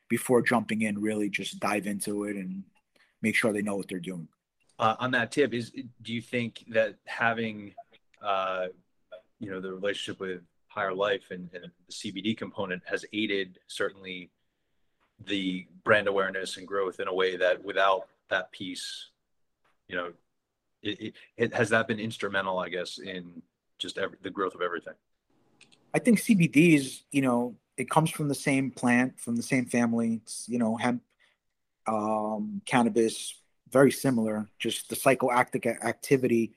before 0.10 0.41
jumping 0.41 0.82
in, 0.82 0.99
really 0.99 1.30
just 1.30 1.60
dive 1.60 1.86
into 1.86 2.23
it 2.23 2.36
and 2.36 2.63
make 3.21 3.36
sure 3.36 3.54
they 3.54 3.62
know 3.62 3.75
what 3.75 3.88
they're 3.88 3.99
doing 3.99 4.28
uh, 4.80 4.96
on 5.00 5.12
that 5.12 5.32
tip 5.32 5.54
is 5.54 5.72
do 6.02 6.13
you 6.13 6.22
think 6.22 6.65
that 6.70 6.96
having 7.06 7.74
uh, 8.24 8.68
you 9.39 9.52
know 9.52 9.60
the 9.60 9.72
relationship 9.72 10.20
with 10.20 10.42
higher 10.68 10.94
life 10.94 11.32
and, 11.32 11.50
and, 11.54 11.63
the 11.63 11.92
cbd 11.92 12.38
component 12.38 12.82
has 12.86 13.06
aided 13.13 13.60
certainly 13.68 14.30
the 15.26 15.65
brand 15.84 16.08
awareness 16.08 16.58
and 16.58 16.68
growth 16.68 17.00
in 17.00 17.08
a 17.08 17.13
way 17.13 17.36
that 17.36 17.63
without 17.63 18.08
that 18.30 18.52
piece 18.52 19.10
you 19.88 19.96
know 19.96 20.12
it, 20.82 21.02
it, 21.02 21.13
it 21.38 21.54
has 21.54 21.70
that 21.70 21.88
been 21.88 22.00
instrumental 22.00 22.60
i 22.60 22.70
guess 22.70 23.00
in 23.00 23.42
just 23.80 23.98
every, 23.98 24.18
the 24.22 24.30
growth 24.30 24.54
of 24.54 24.62
everything? 24.62 24.94
I 25.94 26.00
think 26.00 26.20
cbd 26.20 26.76
is 26.76 27.02
you 27.12 27.22
know 27.22 27.56
it 27.78 27.89
comes 27.89 28.12
from 28.12 28.28
the 28.28 28.36
same 28.36 28.70
plant 28.72 29.20
from 29.20 29.38
the 29.38 29.42
same 29.42 29.65
family. 29.65 30.22
It's, 30.22 30.48
you 30.48 30.60
know 30.60 30.76
hemp 30.76 31.02
um, 31.88 32.62
cannabis 32.65 33.34
very 33.72 33.92
similar. 33.92 34.48
Just 34.58 34.90
the 34.90 34.96
psychoactive 34.96 35.66
activity 35.84 36.54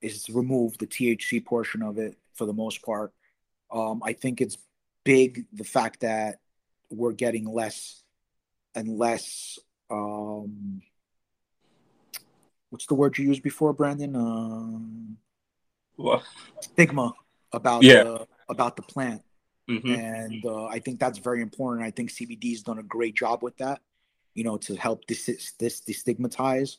is 0.00 0.28
removed, 0.30 0.80
the 0.80 0.86
THC 0.86 1.44
portion 1.44 1.82
of 1.82 1.98
it 1.98 2.16
for 2.34 2.46
the 2.46 2.52
most 2.52 2.82
part. 2.82 3.12
Um, 3.70 4.02
I 4.04 4.12
think 4.12 4.40
it's 4.40 4.58
big 5.04 5.46
the 5.52 5.64
fact 5.64 6.00
that 6.00 6.36
we're 6.90 7.12
getting 7.12 7.44
less 7.44 8.02
and 8.74 8.98
less. 8.98 9.58
Um, 9.90 10.82
what's 12.70 12.86
the 12.86 12.94
word 12.94 13.18
you 13.18 13.26
used 13.26 13.42
before, 13.42 13.72
Brandon? 13.72 14.14
Um, 14.16 15.16
what? 15.96 16.22
Stigma 16.60 17.12
about 17.52 17.82
yeah. 17.82 18.04
the, 18.04 18.26
about 18.48 18.76
the 18.76 18.82
plant. 18.82 19.22
Mm-hmm. 19.68 19.94
And 19.94 20.46
uh, 20.46 20.66
I 20.66 20.78
think 20.78 20.98
that's 20.98 21.18
very 21.18 21.42
important. 21.42 21.86
I 21.86 21.90
think 21.90 22.10
CBD 22.10 22.50
has 22.52 22.62
done 22.62 22.78
a 22.78 22.82
great 22.82 23.14
job 23.14 23.42
with 23.42 23.56
that 23.58 23.80
you 24.38 24.44
know, 24.44 24.56
to 24.56 24.76
help 24.76 25.04
this 25.08 25.26
this 25.58 25.80
destigmatize 25.80 26.76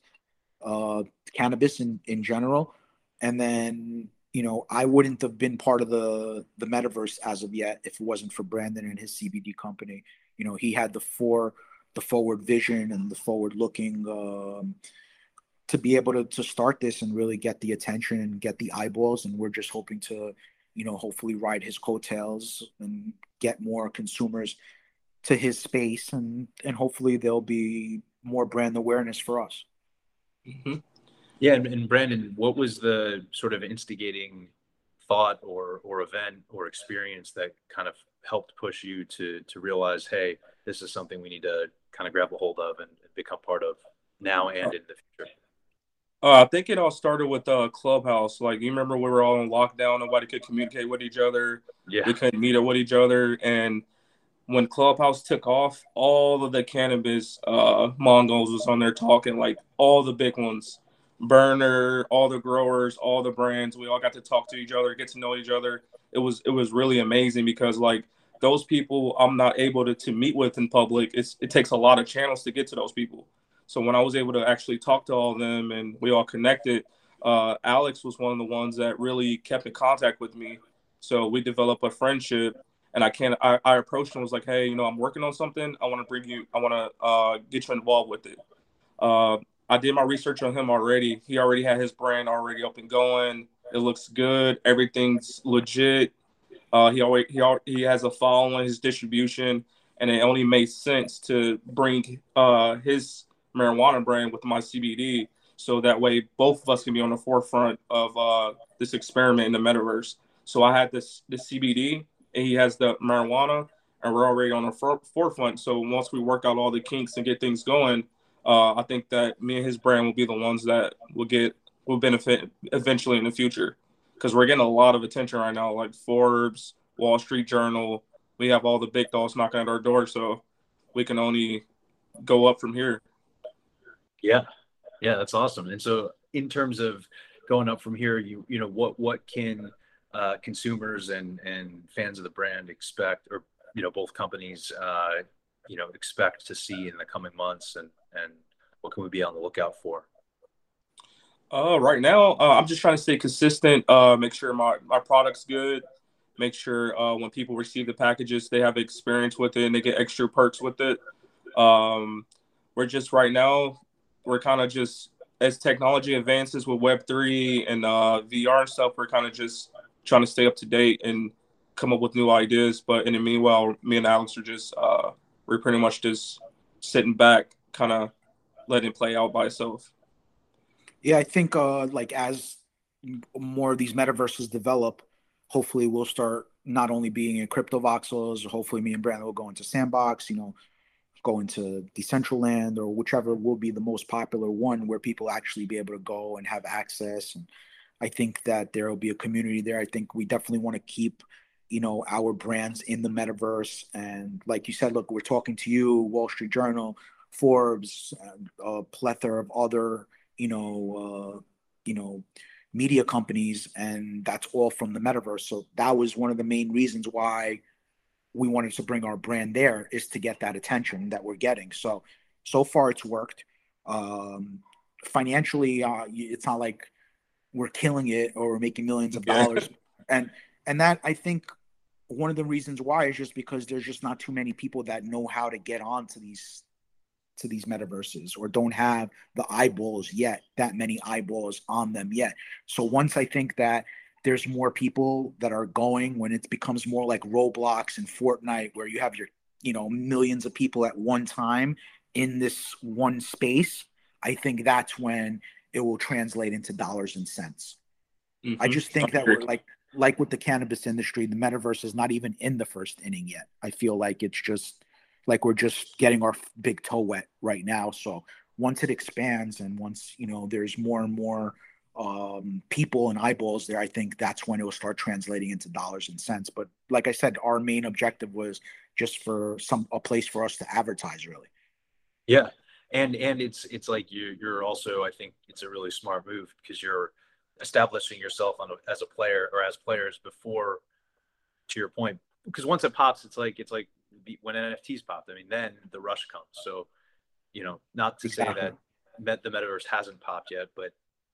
uh, 0.64 1.04
cannabis 1.36 1.82
in 1.82 2.00
in 2.06 2.24
general. 2.24 2.74
And 3.22 3.40
then, 3.40 4.08
you 4.32 4.44
know, 4.44 4.66
I 4.70 4.86
wouldn't 4.86 5.22
have 5.24 5.38
been 5.38 5.58
part 5.58 5.82
of 5.82 5.90
the 5.90 6.46
the 6.58 6.66
metaverse 6.66 7.20
as 7.26 7.44
of 7.44 7.54
yet 7.54 7.82
if 7.84 8.00
it 8.00 8.08
wasn't 8.12 8.32
for 8.32 8.44
Brandon 8.44 8.86
and 8.86 8.98
his 8.98 9.12
CBD 9.12 9.54
company. 9.58 10.06
You 10.38 10.46
know, 10.46 10.56
he 10.56 10.72
had 10.72 10.94
the 10.94 11.02
four 11.02 11.54
the 11.96 12.02
forward 12.02 12.44
vision 12.44 12.94
and 12.94 13.12
the 13.12 13.16
forward 13.16 13.56
looking 13.56 14.06
um, 14.08 14.76
to 15.68 15.78
be 15.78 15.98
able 15.98 16.14
to 16.14 16.24
to 16.24 16.44
start 16.44 16.80
this 16.80 17.02
and 17.02 17.14
really 17.14 17.36
get 17.36 17.60
the 17.60 17.74
attention 17.74 18.22
and 18.22 18.40
get 18.40 18.58
the 18.58 18.72
eyeballs. 18.72 19.26
And 19.26 19.38
we're 19.38 19.50
just 19.50 19.70
hoping 19.70 20.00
to, 20.08 20.34
you 20.76 20.86
know, 20.86 20.96
hopefully 20.96 21.36
ride 21.36 21.66
his 21.66 21.78
coattails 21.78 22.64
and 22.80 23.12
get 23.42 23.60
more 23.60 23.90
consumers 23.90 24.56
to 25.24 25.36
his 25.36 25.60
space, 25.60 26.14
and 26.14 26.48
and 26.64 26.76
hopefully 26.76 27.18
there'll 27.18 27.42
be 27.42 28.02
more 28.24 28.46
brand 28.46 28.78
awareness 28.78 29.20
for 29.20 29.42
us. 29.42 29.66
Mm-hmm. 30.48 30.76
Yeah, 31.40 31.54
and, 31.54 31.68
and 31.68 31.88
Brandon, 31.88 32.34
what 32.36 32.58
was 32.58 32.80
the 32.80 33.26
sort 33.32 33.54
of 33.54 33.64
instigating 33.64 34.50
thought 35.08 35.40
or 35.42 35.82
or 35.84 36.02
event 36.02 36.38
or 36.50 36.68
experience 36.68 37.32
that 37.32 37.56
kind 37.74 37.88
of 37.88 37.96
helped 38.28 38.56
push 38.58 38.84
you 38.84 39.06
to 39.06 39.42
to 39.48 39.60
realize, 39.60 40.08
hey, 40.08 40.38
this 40.66 40.82
is 40.82 40.92
something 40.92 41.22
we 41.22 41.30
need 41.30 41.44
to 41.44 41.66
kind 41.92 42.08
of 42.08 42.14
grab 42.14 42.32
a 42.34 42.38
hold 42.38 42.60
of 42.60 42.80
and 42.80 42.90
become 43.16 43.40
part 43.46 43.64
of 43.64 43.76
now 44.22 44.50
and 44.50 44.74
in 44.74 44.82
the 44.88 44.96
future? 45.18 45.32
Uh, 46.22 46.44
I 46.44 46.46
think 46.46 46.70
it 46.70 46.78
all 46.78 46.92
started 46.92 47.28
with 47.28 47.48
uh, 47.48 47.70
Clubhouse. 47.70 48.42
Like 48.42 48.60
you 48.60 48.70
remember, 48.72 48.98
we 48.98 49.10
were 49.10 49.24
all 49.24 49.42
in 49.42 49.50
lockdown. 49.50 50.00
Nobody 50.00 50.28
could 50.28 50.44
communicate 50.44 50.88
with 50.90 51.02
each 51.02 51.18
other. 51.18 51.64
Yeah, 51.88 52.04
we 52.06 52.14
couldn't 52.14 52.40
meet 52.40 52.56
up 52.56 52.64
with 52.64 52.76
each 52.78 52.92
other. 52.92 53.40
And 53.42 53.84
when 54.50 54.66
Clubhouse 54.66 55.22
took 55.22 55.46
off, 55.46 55.84
all 55.94 56.44
of 56.44 56.52
the 56.52 56.64
cannabis 56.64 57.40
uh, 57.46 57.92
Mongols 58.00 58.50
was 58.52 58.66
on 58.66 58.80
there 58.80 58.94
talking. 58.94 59.38
Like 59.38 59.58
all 59.78 60.02
the 60.02 60.12
big 60.12 60.40
ones, 60.40 60.80
Berner, 61.20 62.06
all 62.10 62.28
the 62.30 62.40
growers, 62.40 62.98
all 62.98 63.22
the 63.22 63.30
brands. 63.30 63.78
We 63.78 63.88
all 63.88 64.00
got 64.00 64.14
to 64.14 64.22
talk 64.22 64.50
to 64.50 64.56
each 64.56 64.72
other, 64.72 64.96
get 64.96 65.08
to 65.10 65.20
know 65.20 65.36
each 65.36 65.50
other. 65.52 65.84
It 66.12 66.18
was 66.18 66.42
it 66.46 66.50
was 66.50 66.72
really 66.72 66.98
amazing 66.98 67.46
because 67.46 67.78
like 67.78 68.06
those 68.42 68.64
people 68.64 69.16
I'm 69.20 69.38
not 69.38 69.60
able 69.60 69.86
to, 69.86 69.94
to 69.94 70.12
meet 70.12 70.36
with 70.36 70.58
in 70.58 70.68
public. 70.68 71.12
It's, 71.14 71.38
it 71.42 71.52
takes 71.52 71.70
a 71.70 71.78
lot 71.78 72.00
of 72.00 72.08
channels 72.08 72.42
to 72.44 72.52
get 72.52 72.66
to 72.68 72.76
those 72.76 72.92
people. 72.92 73.28
So 73.68 73.82
when 73.82 73.96
I 73.96 74.02
was 74.02 74.16
able 74.16 74.34
to 74.34 74.50
actually 74.50 74.80
talk 74.80 75.06
to 75.08 75.14
all 75.14 75.34
of 75.34 75.40
them 75.40 75.72
and 75.72 75.96
we 76.02 76.10
all 76.10 76.24
connected, 76.24 76.86
uh, 77.22 77.54
Alex 77.64 78.04
was 78.04 78.18
one 78.18 78.32
of 78.32 78.40
the 78.40 78.46
ones 78.46 78.76
that 78.78 79.00
really 79.00 79.38
kept 79.38 79.68
in 79.68 79.74
contact 79.74 80.20
with 80.20 80.34
me. 80.34 80.58
So 81.02 81.28
we 81.28 81.42
developed 81.42 81.84
a 81.84 81.92
friendship 81.92 82.58
and 82.94 83.04
I 83.04 83.10
can't, 83.10 83.36
I, 83.42 83.60
I 83.64 83.78
approached 83.78 84.16
him 84.16 84.22
was 84.22 84.32
like, 84.32 84.46
Hey, 84.46 84.68
you 84.68 84.76
know, 84.76 84.86
I'm 84.86 84.98
working 84.98 85.24
on 85.24 85.34
something. 85.34 85.76
I 85.82 85.86
want 85.86 86.02
to 86.02 86.08
bring 86.08 86.28
you, 86.28 86.46
I 86.54 86.60
want 86.60 86.74
to 86.74 87.06
uh, 87.06 87.38
get 87.50 87.68
you 87.68 87.74
involved 87.74 88.10
with 88.10 88.26
it. 88.26 88.40
Uh, 89.00 89.38
I 89.70 89.78
did 89.78 89.94
my 89.94 90.02
research 90.02 90.42
on 90.42 90.58
him 90.58 90.70
already. 90.70 91.22
He 91.28 91.38
already 91.38 91.64
had 91.64 91.80
his 91.80 91.92
brand 91.92 92.28
already 92.28 92.64
up 92.64 92.78
and 92.78 92.90
going. 92.90 93.48
It 93.72 93.78
looks 93.78 94.08
good. 94.08 94.60
Everything's 94.66 95.42
legit. 95.44 96.12
Uh, 96.74 96.92
he 96.92 97.02
always 97.02 97.26
he 97.30 97.42
he 97.66 97.82
has 97.82 98.04
a 98.04 98.12
following, 98.12 98.64
his 98.66 98.80
distribution, 98.80 99.64
and 100.00 100.10
it 100.10 100.22
only 100.22 100.44
made 100.44 100.68
sense 100.68 101.20
to 101.20 101.60
bring 101.68 102.20
uh, 102.36 102.76
his 102.76 103.26
marijuana 103.56 104.04
brand 104.04 104.32
with 104.32 104.44
my 104.44 104.60
CBD, 104.60 105.28
so 105.56 105.82
that 105.82 106.00
way 106.00 106.28
both 106.38 106.62
of 106.64 106.70
us 106.70 106.84
can 106.84 106.94
be 106.94 107.02
on 107.02 107.10
the 107.10 107.18
forefront 107.18 107.80
of 107.90 108.16
uh, 108.18 108.54
this 108.80 108.94
experiment 108.94 109.48
in 109.48 109.52
the 109.52 109.60
metaverse. 109.60 110.16
So 110.46 110.64
I 110.64 110.78
had 110.78 110.92
this 110.92 111.24
the 111.30 111.38
CBD, 111.38 112.06
and 112.34 112.46
he 112.46 112.54
has 112.54 112.78
the 112.78 112.96
marijuana, 112.96 113.68
and 114.04 114.14
we're 114.14 114.26
already 114.26 114.52
on 114.52 114.66
the 114.66 114.72
for- 114.72 115.02
forefront. 115.14 115.60
So 115.60 115.80
once 115.80 116.12
we 116.12 116.20
work 116.20 116.46
out 116.46 116.58
all 116.58 116.72
the 116.72 116.80
kinks 116.80 117.18
and 117.18 117.26
get 117.26 117.40
things 117.40 117.64
going, 117.64 118.04
uh, 118.46 118.76
I 118.76 118.84
think 118.84 119.10
that 119.10 119.42
me 119.42 119.58
and 119.58 119.66
his 119.66 119.78
brand 119.78 120.06
will 120.06 120.14
be 120.14 120.26
the 120.26 120.34
ones 120.34 120.64
that 120.66 120.96
will 121.14 121.26
get 121.26 121.56
will 121.86 121.98
benefit 121.98 122.50
eventually 122.72 123.18
in 123.18 123.24
the 123.24 123.32
future 123.32 123.78
because 124.14 124.36
we're 124.36 124.46
getting 124.46 124.64
a 124.64 124.68
lot 124.68 124.96
of 124.96 125.04
attention 125.04 125.40
right 125.40 125.54
now, 125.54 125.74
like 125.74 125.96
Forbes, 125.96 126.76
Wall 126.98 127.18
Street 127.18 127.48
Journal. 127.48 128.04
We 128.38 128.50
have 128.50 128.66
all 128.66 128.80
the 128.80 128.88
big 128.88 129.10
dogs 129.12 129.36
knocking 129.36 129.60
at 129.60 129.68
our 129.68 129.80
door, 129.80 130.06
so 130.06 130.44
we 130.94 131.04
can 131.04 131.18
only 131.18 131.64
go 132.24 132.46
up 132.46 132.60
from 132.60 132.74
here. 132.74 133.02
Yeah, 134.22 134.42
yeah, 135.02 135.16
that's 135.16 135.34
awesome. 135.34 135.70
And 135.70 135.82
so, 135.82 136.12
in 136.34 136.50
terms 136.50 136.80
of 136.80 137.08
going 137.48 137.70
up 137.70 137.82
from 137.82 137.96
here, 137.96 138.20
you 138.20 138.46
you 138.48 138.60
know 138.60 138.68
what 138.68 139.00
what 139.00 139.26
can 139.26 139.72
uh, 140.14 140.36
consumers 140.42 141.10
and 141.10 141.40
and 141.46 141.84
fans 141.96 142.18
of 142.18 142.24
the 142.24 142.30
brand 142.30 142.70
expect, 142.70 143.28
or 143.32 143.44
you 143.76 143.82
know 143.82 143.92
both 143.92 144.14
companies, 144.14 144.72
uh, 144.82 145.22
you 145.68 145.78
know 145.78 145.90
expect 145.90 146.46
to 146.48 146.56
see 146.56 146.88
in 146.88 146.98
the 146.98 147.06
coming 147.06 147.32
months, 147.36 147.76
and 147.76 147.90
and 148.14 148.34
what 148.82 148.94
can 148.94 149.04
we 149.04 149.10
be 149.10 149.24
on 149.24 149.34
the 149.34 149.40
lookout 149.40 149.76
for? 149.82 150.06
Uh, 151.52 151.80
right 151.80 152.00
now, 152.00 152.34
uh, 152.34 152.60
I'm 152.60 152.68
just 152.68 152.82
trying 152.82 152.96
to 152.96 153.02
stay 153.02 153.18
consistent. 153.18 153.90
Uh, 153.90 154.16
make 154.16 154.34
sure 154.34 154.54
my 154.54 154.78
my 154.86 155.00
product's 155.00 155.46
good. 155.46 155.84
Make 156.38 156.54
sure 156.54 156.98
uh, 157.00 157.16
when 157.16 157.30
people 157.32 157.56
receive 157.56 157.86
the 157.86 157.94
packages, 157.94 158.48
they 158.50 158.62
have 158.62 158.78
experience 158.78 159.38
with 159.38 159.58
it 159.58 159.66
and 159.66 159.76
they 159.76 159.82
get 159.82 160.00
extra 160.00 160.30
perks 160.30 160.62
with 160.62 160.80
it. 160.80 160.98
Um, 161.58 162.26
we're 162.76 162.86
just 162.86 163.12
right 163.12 163.32
now 163.32 163.82
we're 164.24 164.40
kind 164.40 164.62
of 164.62 164.70
just 164.70 165.10
as 165.42 165.58
technology 165.58 166.14
advances 166.14 166.68
with 166.68 166.80
Web 166.80 167.08
three 167.08 167.66
and 167.66 167.84
uh, 167.86 168.22
VR 168.30 168.62
and 168.62 168.70
stuff, 168.70 168.94
we're 168.98 169.08
kind 169.08 169.26
of 169.26 169.34
just 169.34 169.72
trying 170.10 170.24
to 170.24 170.28
stay 170.28 170.46
up 170.46 170.56
to 170.58 170.66
date 170.66 171.02
and 171.04 171.32
come 171.76 171.94
up 171.94 172.02
with 172.02 172.16
new 172.16 172.30
ideas. 172.30 172.82
But 172.82 173.08
in 173.08 173.14
the 173.14 173.20
meanwhile, 173.20 173.76
me 173.82 173.98
and 173.98 174.06
Alex 174.06 174.38
are 174.38 174.42
just 174.42 174.74
uh, 174.78 175.12
we're 175.46 175.60
pretty 175.60 175.78
much 175.78 176.02
just 176.02 176.40
sitting 176.82 177.14
back, 177.14 177.52
kind 177.72 177.92
of 177.92 178.12
letting 178.68 178.90
it 178.90 178.96
play 178.96 179.16
out 179.16 179.32
by 179.32 179.46
itself. 179.46 179.92
Yeah, 181.02 181.18
I 181.18 181.24
think 181.24 181.56
uh, 181.56 181.86
like 181.88 182.12
as 182.12 182.58
more 183.38 183.72
of 183.72 183.78
these 183.78 183.94
metaverses 183.94 184.50
develop, 184.50 185.02
hopefully 185.48 185.88
we'll 185.88 186.06
start 186.06 186.48
not 186.66 186.92
only 186.92 187.10
being 187.10 187.38
in 187.38 187.48
Cryptovoxels. 187.48 188.46
Hopefully, 188.46 188.82
me 188.82 188.94
and 188.94 189.02
Brandon 189.02 189.26
will 189.26 189.34
go 189.34 189.48
into 189.48 189.64
Sandbox. 189.64 190.30
You 190.30 190.36
know, 190.36 190.56
go 191.24 191.40
into 191.40 191.86
Decentraland 191.96 192.78
or 192.78 192.94
whichever 192.94 193.36
will 193.36 193.56
be 193.56 193.72
the 193.72 193.80
most 193.80 194.08
popular 194.08 194.50
one 194.50 194.88
where 194.88 195.00
people 195.00 195.30
actually 195.30 195.66
be 195.66 195.78
able 195.78 195.94
to 195.94 196.00
go 196.00 196.38
and 196.38 196.48
have 196.48 196.66
access. 196.66 197.36
And 197.36 197.48
I 198.02 198.08
think 198.08 198.44
that 198.44 198.74
there 198.74 198.90
will 198.90 198.96
be 198.96 199.10
a 199.10 199.16
community 199.16 199.62
there. 199.62 199.80
I 199.80 199.86
think 199.86 200.16
we 200.16 200.26
definitely 200.26 200.60
want 200.60 200.76
to 200.76 200.80
keep, 200.80 201.24
you 201.70 201.80
know, 201.80 202.04
our 202.10 202.34
brands 202.34 202.82
in 202.82 203.02
the 203.02 203.10
metaverse. 203.10 203.86
And 203.94 204.42
like 204.46 204.68
you 204.68 204.74
said, 204.74 204.94
look, 204.94 205.12
we're 205.12 205.20
talking 205.20 205.56
to 205.58 205.70
you, 205.70 206.02
Wall 206.02 206.30
Street 206.30 206.52
Journal, 206.52 206.98
Forbes, 207.32 208.14
a 208.64 208.84
plethora 208.84 209.42
of 209.42 209.52
other, 209.56 210.08
you 210.38 210.48
know, 210.48 211.36
uh, 211.38 211.40
you 211.86 211.94
know, 211.94 212.24
media 212.74 213.04
companies, 213.04 213.68
and 213.76 214.24
that's 214.24 214.48
all 214.54 214.70
from 214.70 214.94
the 214.94 215.00
metaverse. 215.00 215.42
So 215.42 215.66
that 215.76 215.98
was 215.98 216.16
one 216.16 216.32
of 216.32 216.38
the 216.38 216.44
main 216.44 216.72
reasons 216.72 217.08
why 217.08 217.62
we 218.34 218.48
wanted 218.48 218.74
to 218.74 218.84
bring 218.84 219.04
our 219.04 219.18
brand 219.18 219.56
there 219.56 219.90
is 219.92 220.08
to 220.10 220.20
get 220.20 220.40
that 220.42 220.56
attention 220.56 221.10
that 221.10 221.24
we're 221.24 221.36
getting. 221.36 221.72
So 221.72 222.04
so 222.44 222.64
far 222.64 222.90
it's 222.92 223.06
worked. 223.06 223.44
Um, 223.86 224.60
financially, 225.06 225.84
uh, 225.84 226.06
it's 226.10 226.46
not 226.46 226.60
like 226.60 226.92
we're 227.54 227.70
killing 227.70 228.08
it 228.08 228.34
or 228.36 228.50
we're 228.50 228.60
making 228.60 228.86
millions 228.86 229.16
of 229.16 229.26
dollars, 229.26 229.70
and 230.08 230.30
and 230.66 230.82
that 230.82 231.00
I 231.04 231.14
think 231.14 231.52
one 232.08 232.30
of 232.30 232.36
the 232.36 232.46
reasons 232.46 232.82
why 232.82 233.06
is 233.06 233.18
just 233.18 233.36
because 233.36 233.66
there's 233.66 233.84
just 233.84 234.04
not 234.04 234.20
too 234.20 234.32
many 234.32 234.54
people 234.54 234.84
that 234.84 235.04
know 235.04 235.28
how 235.28 235.50
to 235.50 235.58
get 235.58 235.82
onto 235.82 236.20
these 236.20 236.64
to 237.38 237.48
these 237.48 237.66
metaverses 237.66 238.38
or 238.38 238.50
don't 238.50 238.74
have 238.74 239.10
the 239.36 239.46
eyeballs 239.50 240.12
yet 240.12 240.44
that 240.58 240.76
many 240.76 241.00
eyeballs 241.04 241.62
on 241.70 241.94
them 241.94 242.10
yet 242.12 242.34
so 242.66 242.84
once 242.84 243.16
i 243.16 243.24
think 243.24 243.56
that 243.56 243.86
there's 244.24 244.48
more 244.48 244.72
people 244.72 245.34
that 245.40 245.52
are 245.52 245.66
going 245.66 246.18
when 246.18 246.32
it 246.32 246.50
becomes 246.50 246.86
more 246.86 247.06
like 247.06 247.22
Roblox 247.22 247.98
and 247.98 248.08
Fortnite, 248.08 248.72
where 248.74 248.88
you 248.88 249.00
have 249.00 249.16
your, 249.16 249.28
you 249.62 249.74
know, 249.74 249.90
millions 249.90 250.46
of 250.46 250.54
people 250.54 250.86
at 250.86 250.98
one 250.98 251.26
time 251.26 251.76
in 252.14 252.40
this 252.40 252.76
one 252.82 253.22
space. 253.22 253.86
I 254.22 254.36
think 254.36 254.64
that's 254.64 255.00
when 255.00 255.42
it 255.74 255.80
will 255.82 255.98
translate 255.98 256.54
into 256.54 256.74
dollars 256.74 257.16
and 257.16 257.28
cents. 257.28 257.78
Mm-hmm. 258.46 258.62
I 258.62 258.68
just 258.68 258.92
think 258.92 259.12
that 259.12 259.26
we're 259.26 259.42
like, 259.42 259.64
like 259.94 260.20
with 260.20 260.30
the 260.30 260.38
cannabis 260.38 260.88
industry, 260.88 261.26
the 261.26 261.36
metaverse 261.36 261.84
is 261.84 261.94
not 261.94 262.12
even 262.12 262.36
in 262.40 262.58
the 262.58 262.66
first 262.66 263.02
inning 263.02 263.28
yet. 263.28 263.48
I 263.62 263.72
feel 263.72 263.98
like 263.98 264.24
it's 264.24 264.42
just 264.42 264.84
like 265.28 265.46
we're 265.46 265.54
just 265.54 265.98
getting 265.98 266.24
our 266.24 266.34
big 266.60 266.82
toe 266.82 267.02
wet 267.02 267.28
right 267.42 267.64
now. 267.64 267.92
So 267.92 268.24
once 268.58 268.84
it 268.84 268.90
expands 268.90 269.60
and 269.60 269.80
once, 269.80 270.16
you 270.18 270.28
know, 270.28 270.48
there's 270.50 270.78
more 270.78 271.02
and 271.02 271.14
more 271.14 271.54
um, 271.96 272.62
people 272.70 273.10
and 273.10 273.20
eyeballs 273.20 273.68
there, 273.68 273.80
I 273.80 273.88
think 273.88 274.18
that's 274.18 274.48
when 274.48 274.60
it 274.60 274.64
will 274.64 274.72
start 274.72 274.98
translating 274.98 275.50
into 275.50 275.70
dollars 275.70 276.10
and 276.10 276.20
cents. 276.20 276.50
But 276.50 276.68
like 276.90 277.08
I 277.08 277.12
said, 277.12 277.38
our 277.44 277.60
main 277.60 277.86
objective 277.86 278.34
was 278.34 278.62
just 278.98 279.24
for 279.24 279.58
some 279.60 279.88
a 279.92 280.00
place 280.00 280.28
for 280.28 280.44
us 280.44 280.58
to 280.58 280.74
advertise, 280.74 281.26
really. 281.28 281.48
Yeah, 282.28 282.50
and 282.92 283.16
and 283.16 283.42
it's 283.42 283.66
it's 283.66 283.88
like 283.88 284.12
you 284.12 284.36
you're 284.40 284.64
also 284.64 285.04
I 285.04 285.12
think 285.12 285.34
it's 285.48 285.64
a 285.64 285.70
really 285.70 285.92
smart 285.92 286.26
move 286.26 286.54
because 286.62 286.82
you're 286.82 287.12
establishing 287.62 288.20
yourself 288.20 288.56
on 288.60 288.70
a, 288.72 288.92
as 288.92 289.02
a 289.02 289.06
player 289.06 289.50
or 289.54 289.64
as 289.64 289.76
players 289.76 290.20
before, 290.24 290.80
to 291.70 291.80
your 291.80 291.90
point, 291.90 292.20
because 292.46 292.66
once 292.66 292.84
it 292.84 292.94
pops, 292.94 293.26
it's 293.26 293.38
like 293.38 293.60
it's 293.60 293.72
like 293.72 293.88
when 294.42 294.56
NFTs 294.56 295.06
popped. 295.06 295.30
I 295.30 295.36
mean, 295.36 295.48
then 295.50 295.74
the 295.92 296.00
rush 296.00 296.26
comes. 296.28 296.46
So, 296.52 296.88
you 297.54 297.64
know, 297.64 297.80
not 297.94 298.20
to 298.20 298.28
exactly. 298.28 298.62
say 298.62 298.72
that 299.24 299.44
the 299.44 299.50
metaverse 299.50 299.86
hasn't 299.90 300.22
popped 300.22 300.50
yet, 300.52 300.68
but 300.76 300.92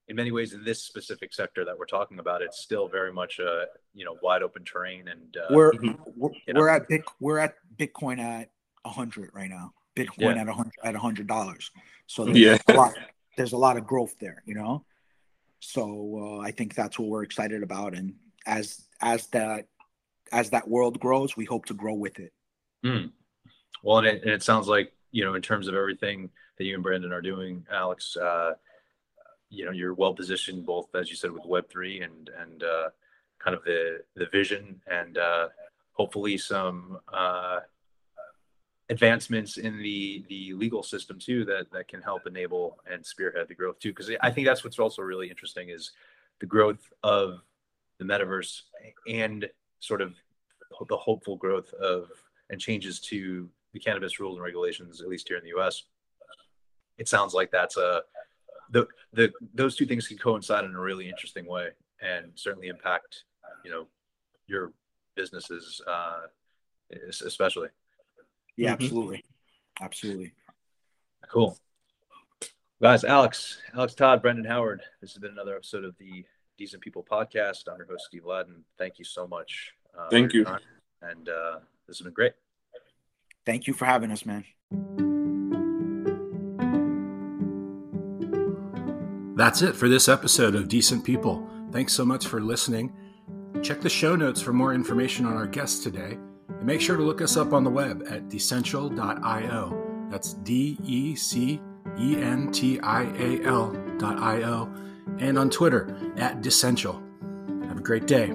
in 0.08 0.16
many 0.16 0.30
ways 0.30 0.52
in 0.52 0.64
this 0.64 0.82
specific 0.82 1.32
sector 1.32 1.64
that 1.64 1.76
we're 1.76 1.86
talking 1.86 2.18
about 2.18 2.42
it's 2.42 2.60
still 2.60 2.86
very 2.86 3.12
much 3.12 3.38
a 3.38 3.66
you 3.92 4.04
know 4.04 4.16
wide 4.22 4.42
open 4.42 4.64
terrain 4.64 5.08
and 5.08 5.36
uh, 5.36 5.46
we're 5.50 5.72
we're, 6.16 6.30
we're 6.54 6.68
at 6.68 6.86
big 6.88 7.02
we're 7.18 7.38
at 7.38 7.54
bitcoin 7.76 8.20
at 8.20 8.50
100 8.82 9.30
right 9.34 9.50
now 9.50 9.72
bitcoin 9.96 10.36
yeah. 10.36 10.42
at 10.42 10.46
100 10.46 10.72
at 10.84 10.94
a 10.94 10.98
100 10.98 11.26
dollars 11.26 11.70
so 12.06 12.24
there's 12.24 12.38
yeah. 12.38 12.58
a 12.68 12.72
lot 12.74 12.94
there's 13.36 13.52
a 13.52 13.58
lot 13.58 13.76
of 13.76 13.86
growth 13.86 14.18
there, 14.18 14.42
you 14.46 14.54
know. 14.54 14.84
So 15.60 16.38
uh, 16.40 16.40
I 16.40 16.50
think 16.50 16.74
that's 16.74 16.98
what 16.98 17.08
we're 17.08 17.22
excited 17.22 17.62
about, 17.62 17.94
and 17.94 18.14
as 18.46 18.86
as 19.00 19.26
that 19.28 19.66
as 20.32 20.50
that 20.50 20.68
world 20.68 20.98
grows, 20.98 21.36
we 21.36 21.44
hope 21.44 21.66
to 21.66 21.74
grow 21.74 21.94
with 21.94 22.18
it. 22.18 22.32
Mm. 22.84 23.12
Well, 23.82 23.98
and 23.98 24.06
it, 24.06 24.22
and 24.22 24.32
it, 24.32 24.42
sounds 24.42 24.68
like 24.68 24.92
you 25.12 25.24
know, 25.24 25.34
in 25.34 25.42
terms 25.42 25.68
of 25.68 25.74
everything 25.74 26.30
that 26.58 26.64
you 26.64 26.74
and 26.74 26.82
Brandon 26.82 27.12
are 27.12 27.22
doing, 27.22 27.66
Alex, 27.70 28.16
uh, 28.16 28.54
you 29.50 29.64
know, 29.64 29.70
you're 29.70 29.94
well 29.94 30.14
positioned 30.14 30.66
both, 30.66 30.94
as 30.94 31.10
you 31.10 31.16
said, 31.16 31.30
with 31.30 31.44
Web 31.46 31.68
three 31.68 32.00
and 32.00 32.30
and 32.40 32.62
uh, 32.62 32.88
kind 33.38 33.56
of 33.56 33.64
the 33.64 34.02
the 34.14 34.26
vision 34.26 34.80
and 34.86 35.18
uh, 35.18 35.48
hopefully 35.92 36.36
some 36.36 36.98
uh, 37.12 37.60
advancements 38.88 39.56
in 39.56 39.78
the 39.78 40.24
the 40.28 40.52
legal 40.54 40.82
system 40.82 41.18
too 41.18 41.44
that 41.44 41.70
that 41.72 41.88
can 41.88 42.00
help 42.00 42.26
enable 42.26 42.78
and 42.90 43.04
spearhead 43.04 43.48
the 43.48 43.54
growth 43.54 43.78
too. 43.80 43.90
Because 43.90 44.10
i 44.22 44.30
think 44.30 44.46
that's 44.46 44.62
what's 44.62 44.78
also 44.78 45.02
really 45.02 45.28
interesting 45.28 45.70
is 45.70 45.92
the 46.40 46.46
growth 46.46 46.92
of 47.02 47.40
the 47.98 48.04
metaverse 48.04 48.62
and 49.08 49.48
sort 49.80 50.02
of 50.02 50.14
the 50.88 50.96
hopeful 50.96 51.36
growth 51.36 51.72
of 51.74 52.08
and 52.50 52.60
changes 52.60 53.00
to 53.00 53.48
the 53.72 53.80
cannabis 53.80 54.20
rules 54.20 54.36
and 54.36 54.44
regulations 54.44 55.00
at 55.00 55.08
least 55.08 55.28
here 55.28 55.36
in 55.36 55.44
the 55.44 55.50
us 55.50 55.84
it 56.98 57.08
sounds 57.08 57.34
like 57.34 57.50
that's 57.50 57.76
a 57.76 58.02
the 58.70 58.86
the 59.12 59.32
those 59.54 59.76
two 59.76 59.86
things 59.86 60.06
can 60.06 60.18
coincide 60.18 60.64
in 60.64 60.74
a 60.74 60.80
really 60.80 61.08
interesting 61.08 61.46
way 61.46 61.68
and 62.00 62.30
certainly 62.34 62.68
impact 62.68 63.24
you 63.64 63.70
know 63.70 63.86
your 64.46 64.72
businesses 65.16 65.80
uh 65.88 66.22
especially 67.24 67.68
yeah, 68.56 68.74
mm-hmm. 68.74 68.82
absolutely. 68.82 69.24
Absolutely. 69.80 70.32
Cool. 71.28 71.58
Guys, 72.80 73.04
Alex, 73.04 73.58
Alex 73.74 73.94
Todd, 73.94 74.22
Brandon 74.22 74.44
Howard. 74.44 74.82
This 75.00 75.12
has 75.12 75.18
been 75.18 75.32
another 75.32 75.56
episode 75.56 75.84
of 75.84 75.96
the 75.98 76.24
Decent 76.58 76.82
People 76.82 77.04
podcast. 77.10 77.68
I'm 77.70 77.78
your 77.78 77.86
host, 77.86 78.04
Steve 78.06 78.24
Ladden. 78.24 78.64
Thank 78.78 78.98
you 78.98 79.04
so 79.04 79.26
much. 79.26 79.72
Uh, 79.96 80.08
Thank 80.10 80.32
you. 80.32 80.46
And 81.02 81.28
uh, 81.28 81.58
this 81.86 81.98
has 81.98 82.04
been 82.04 82.12
great. 82.12 82.32
Thank 83.44 83.66
you 83.66 83.74
for 83.74 83.84
having 83.84 84.10
us, 84.10 84.26
man. 84.26 84.44
That's 89.36 89.60
it 89.62 89.76
for 89.76 89.88
this 89.88 90.08
episode 90.08 90.54
of 90.54 90.68
Decent 90.68 91.04
People. 91.04 91.46
Thanks 91.70 91.92
so 91.92 92.04
much 92.06 92.26
for 92.26 92.40
listening. 92.40 92.92
Check 93.62 93.80
the 93.80 93.90
show 93.90 94.16
notes 94.16 94.40
for 94.40 94.52
more 94.52 94.72
information 94.74 95.26
on 95.26 95.34
our 95.34 95.46
guests 95.46 95.82
today 95.82 96.18
and 96.58 96.66
make 96.66 96.80
sure 96.80 96.96
to 96.96 97.02
look 97.02 97.20
us 97.20 97.36
up 97.36 97.52
on 97.52 97.64
the 97.64 97.70
web 97.70 98.04
at 98.08 98.28
decential.io. 98.28 100.08
That's 100.10 100.34
D 100.34 100.78
E 100.84 101.14
C 101.14 101.60
E 101.98 102.16
N 102.16 102.50
T 102.52 102.80
I 102.80 103.02
A 103.02 103.42
L.io. 103.44 104.72
And 105.18 105.38
on 105.38 105.50
Twitter 105.50 105.96
at 106.16 106.42
Decential. 106.42 107.02
Have 107.68 107.78
a 107.78 107.82
great 107.82 108.06
day. 108.06 108.32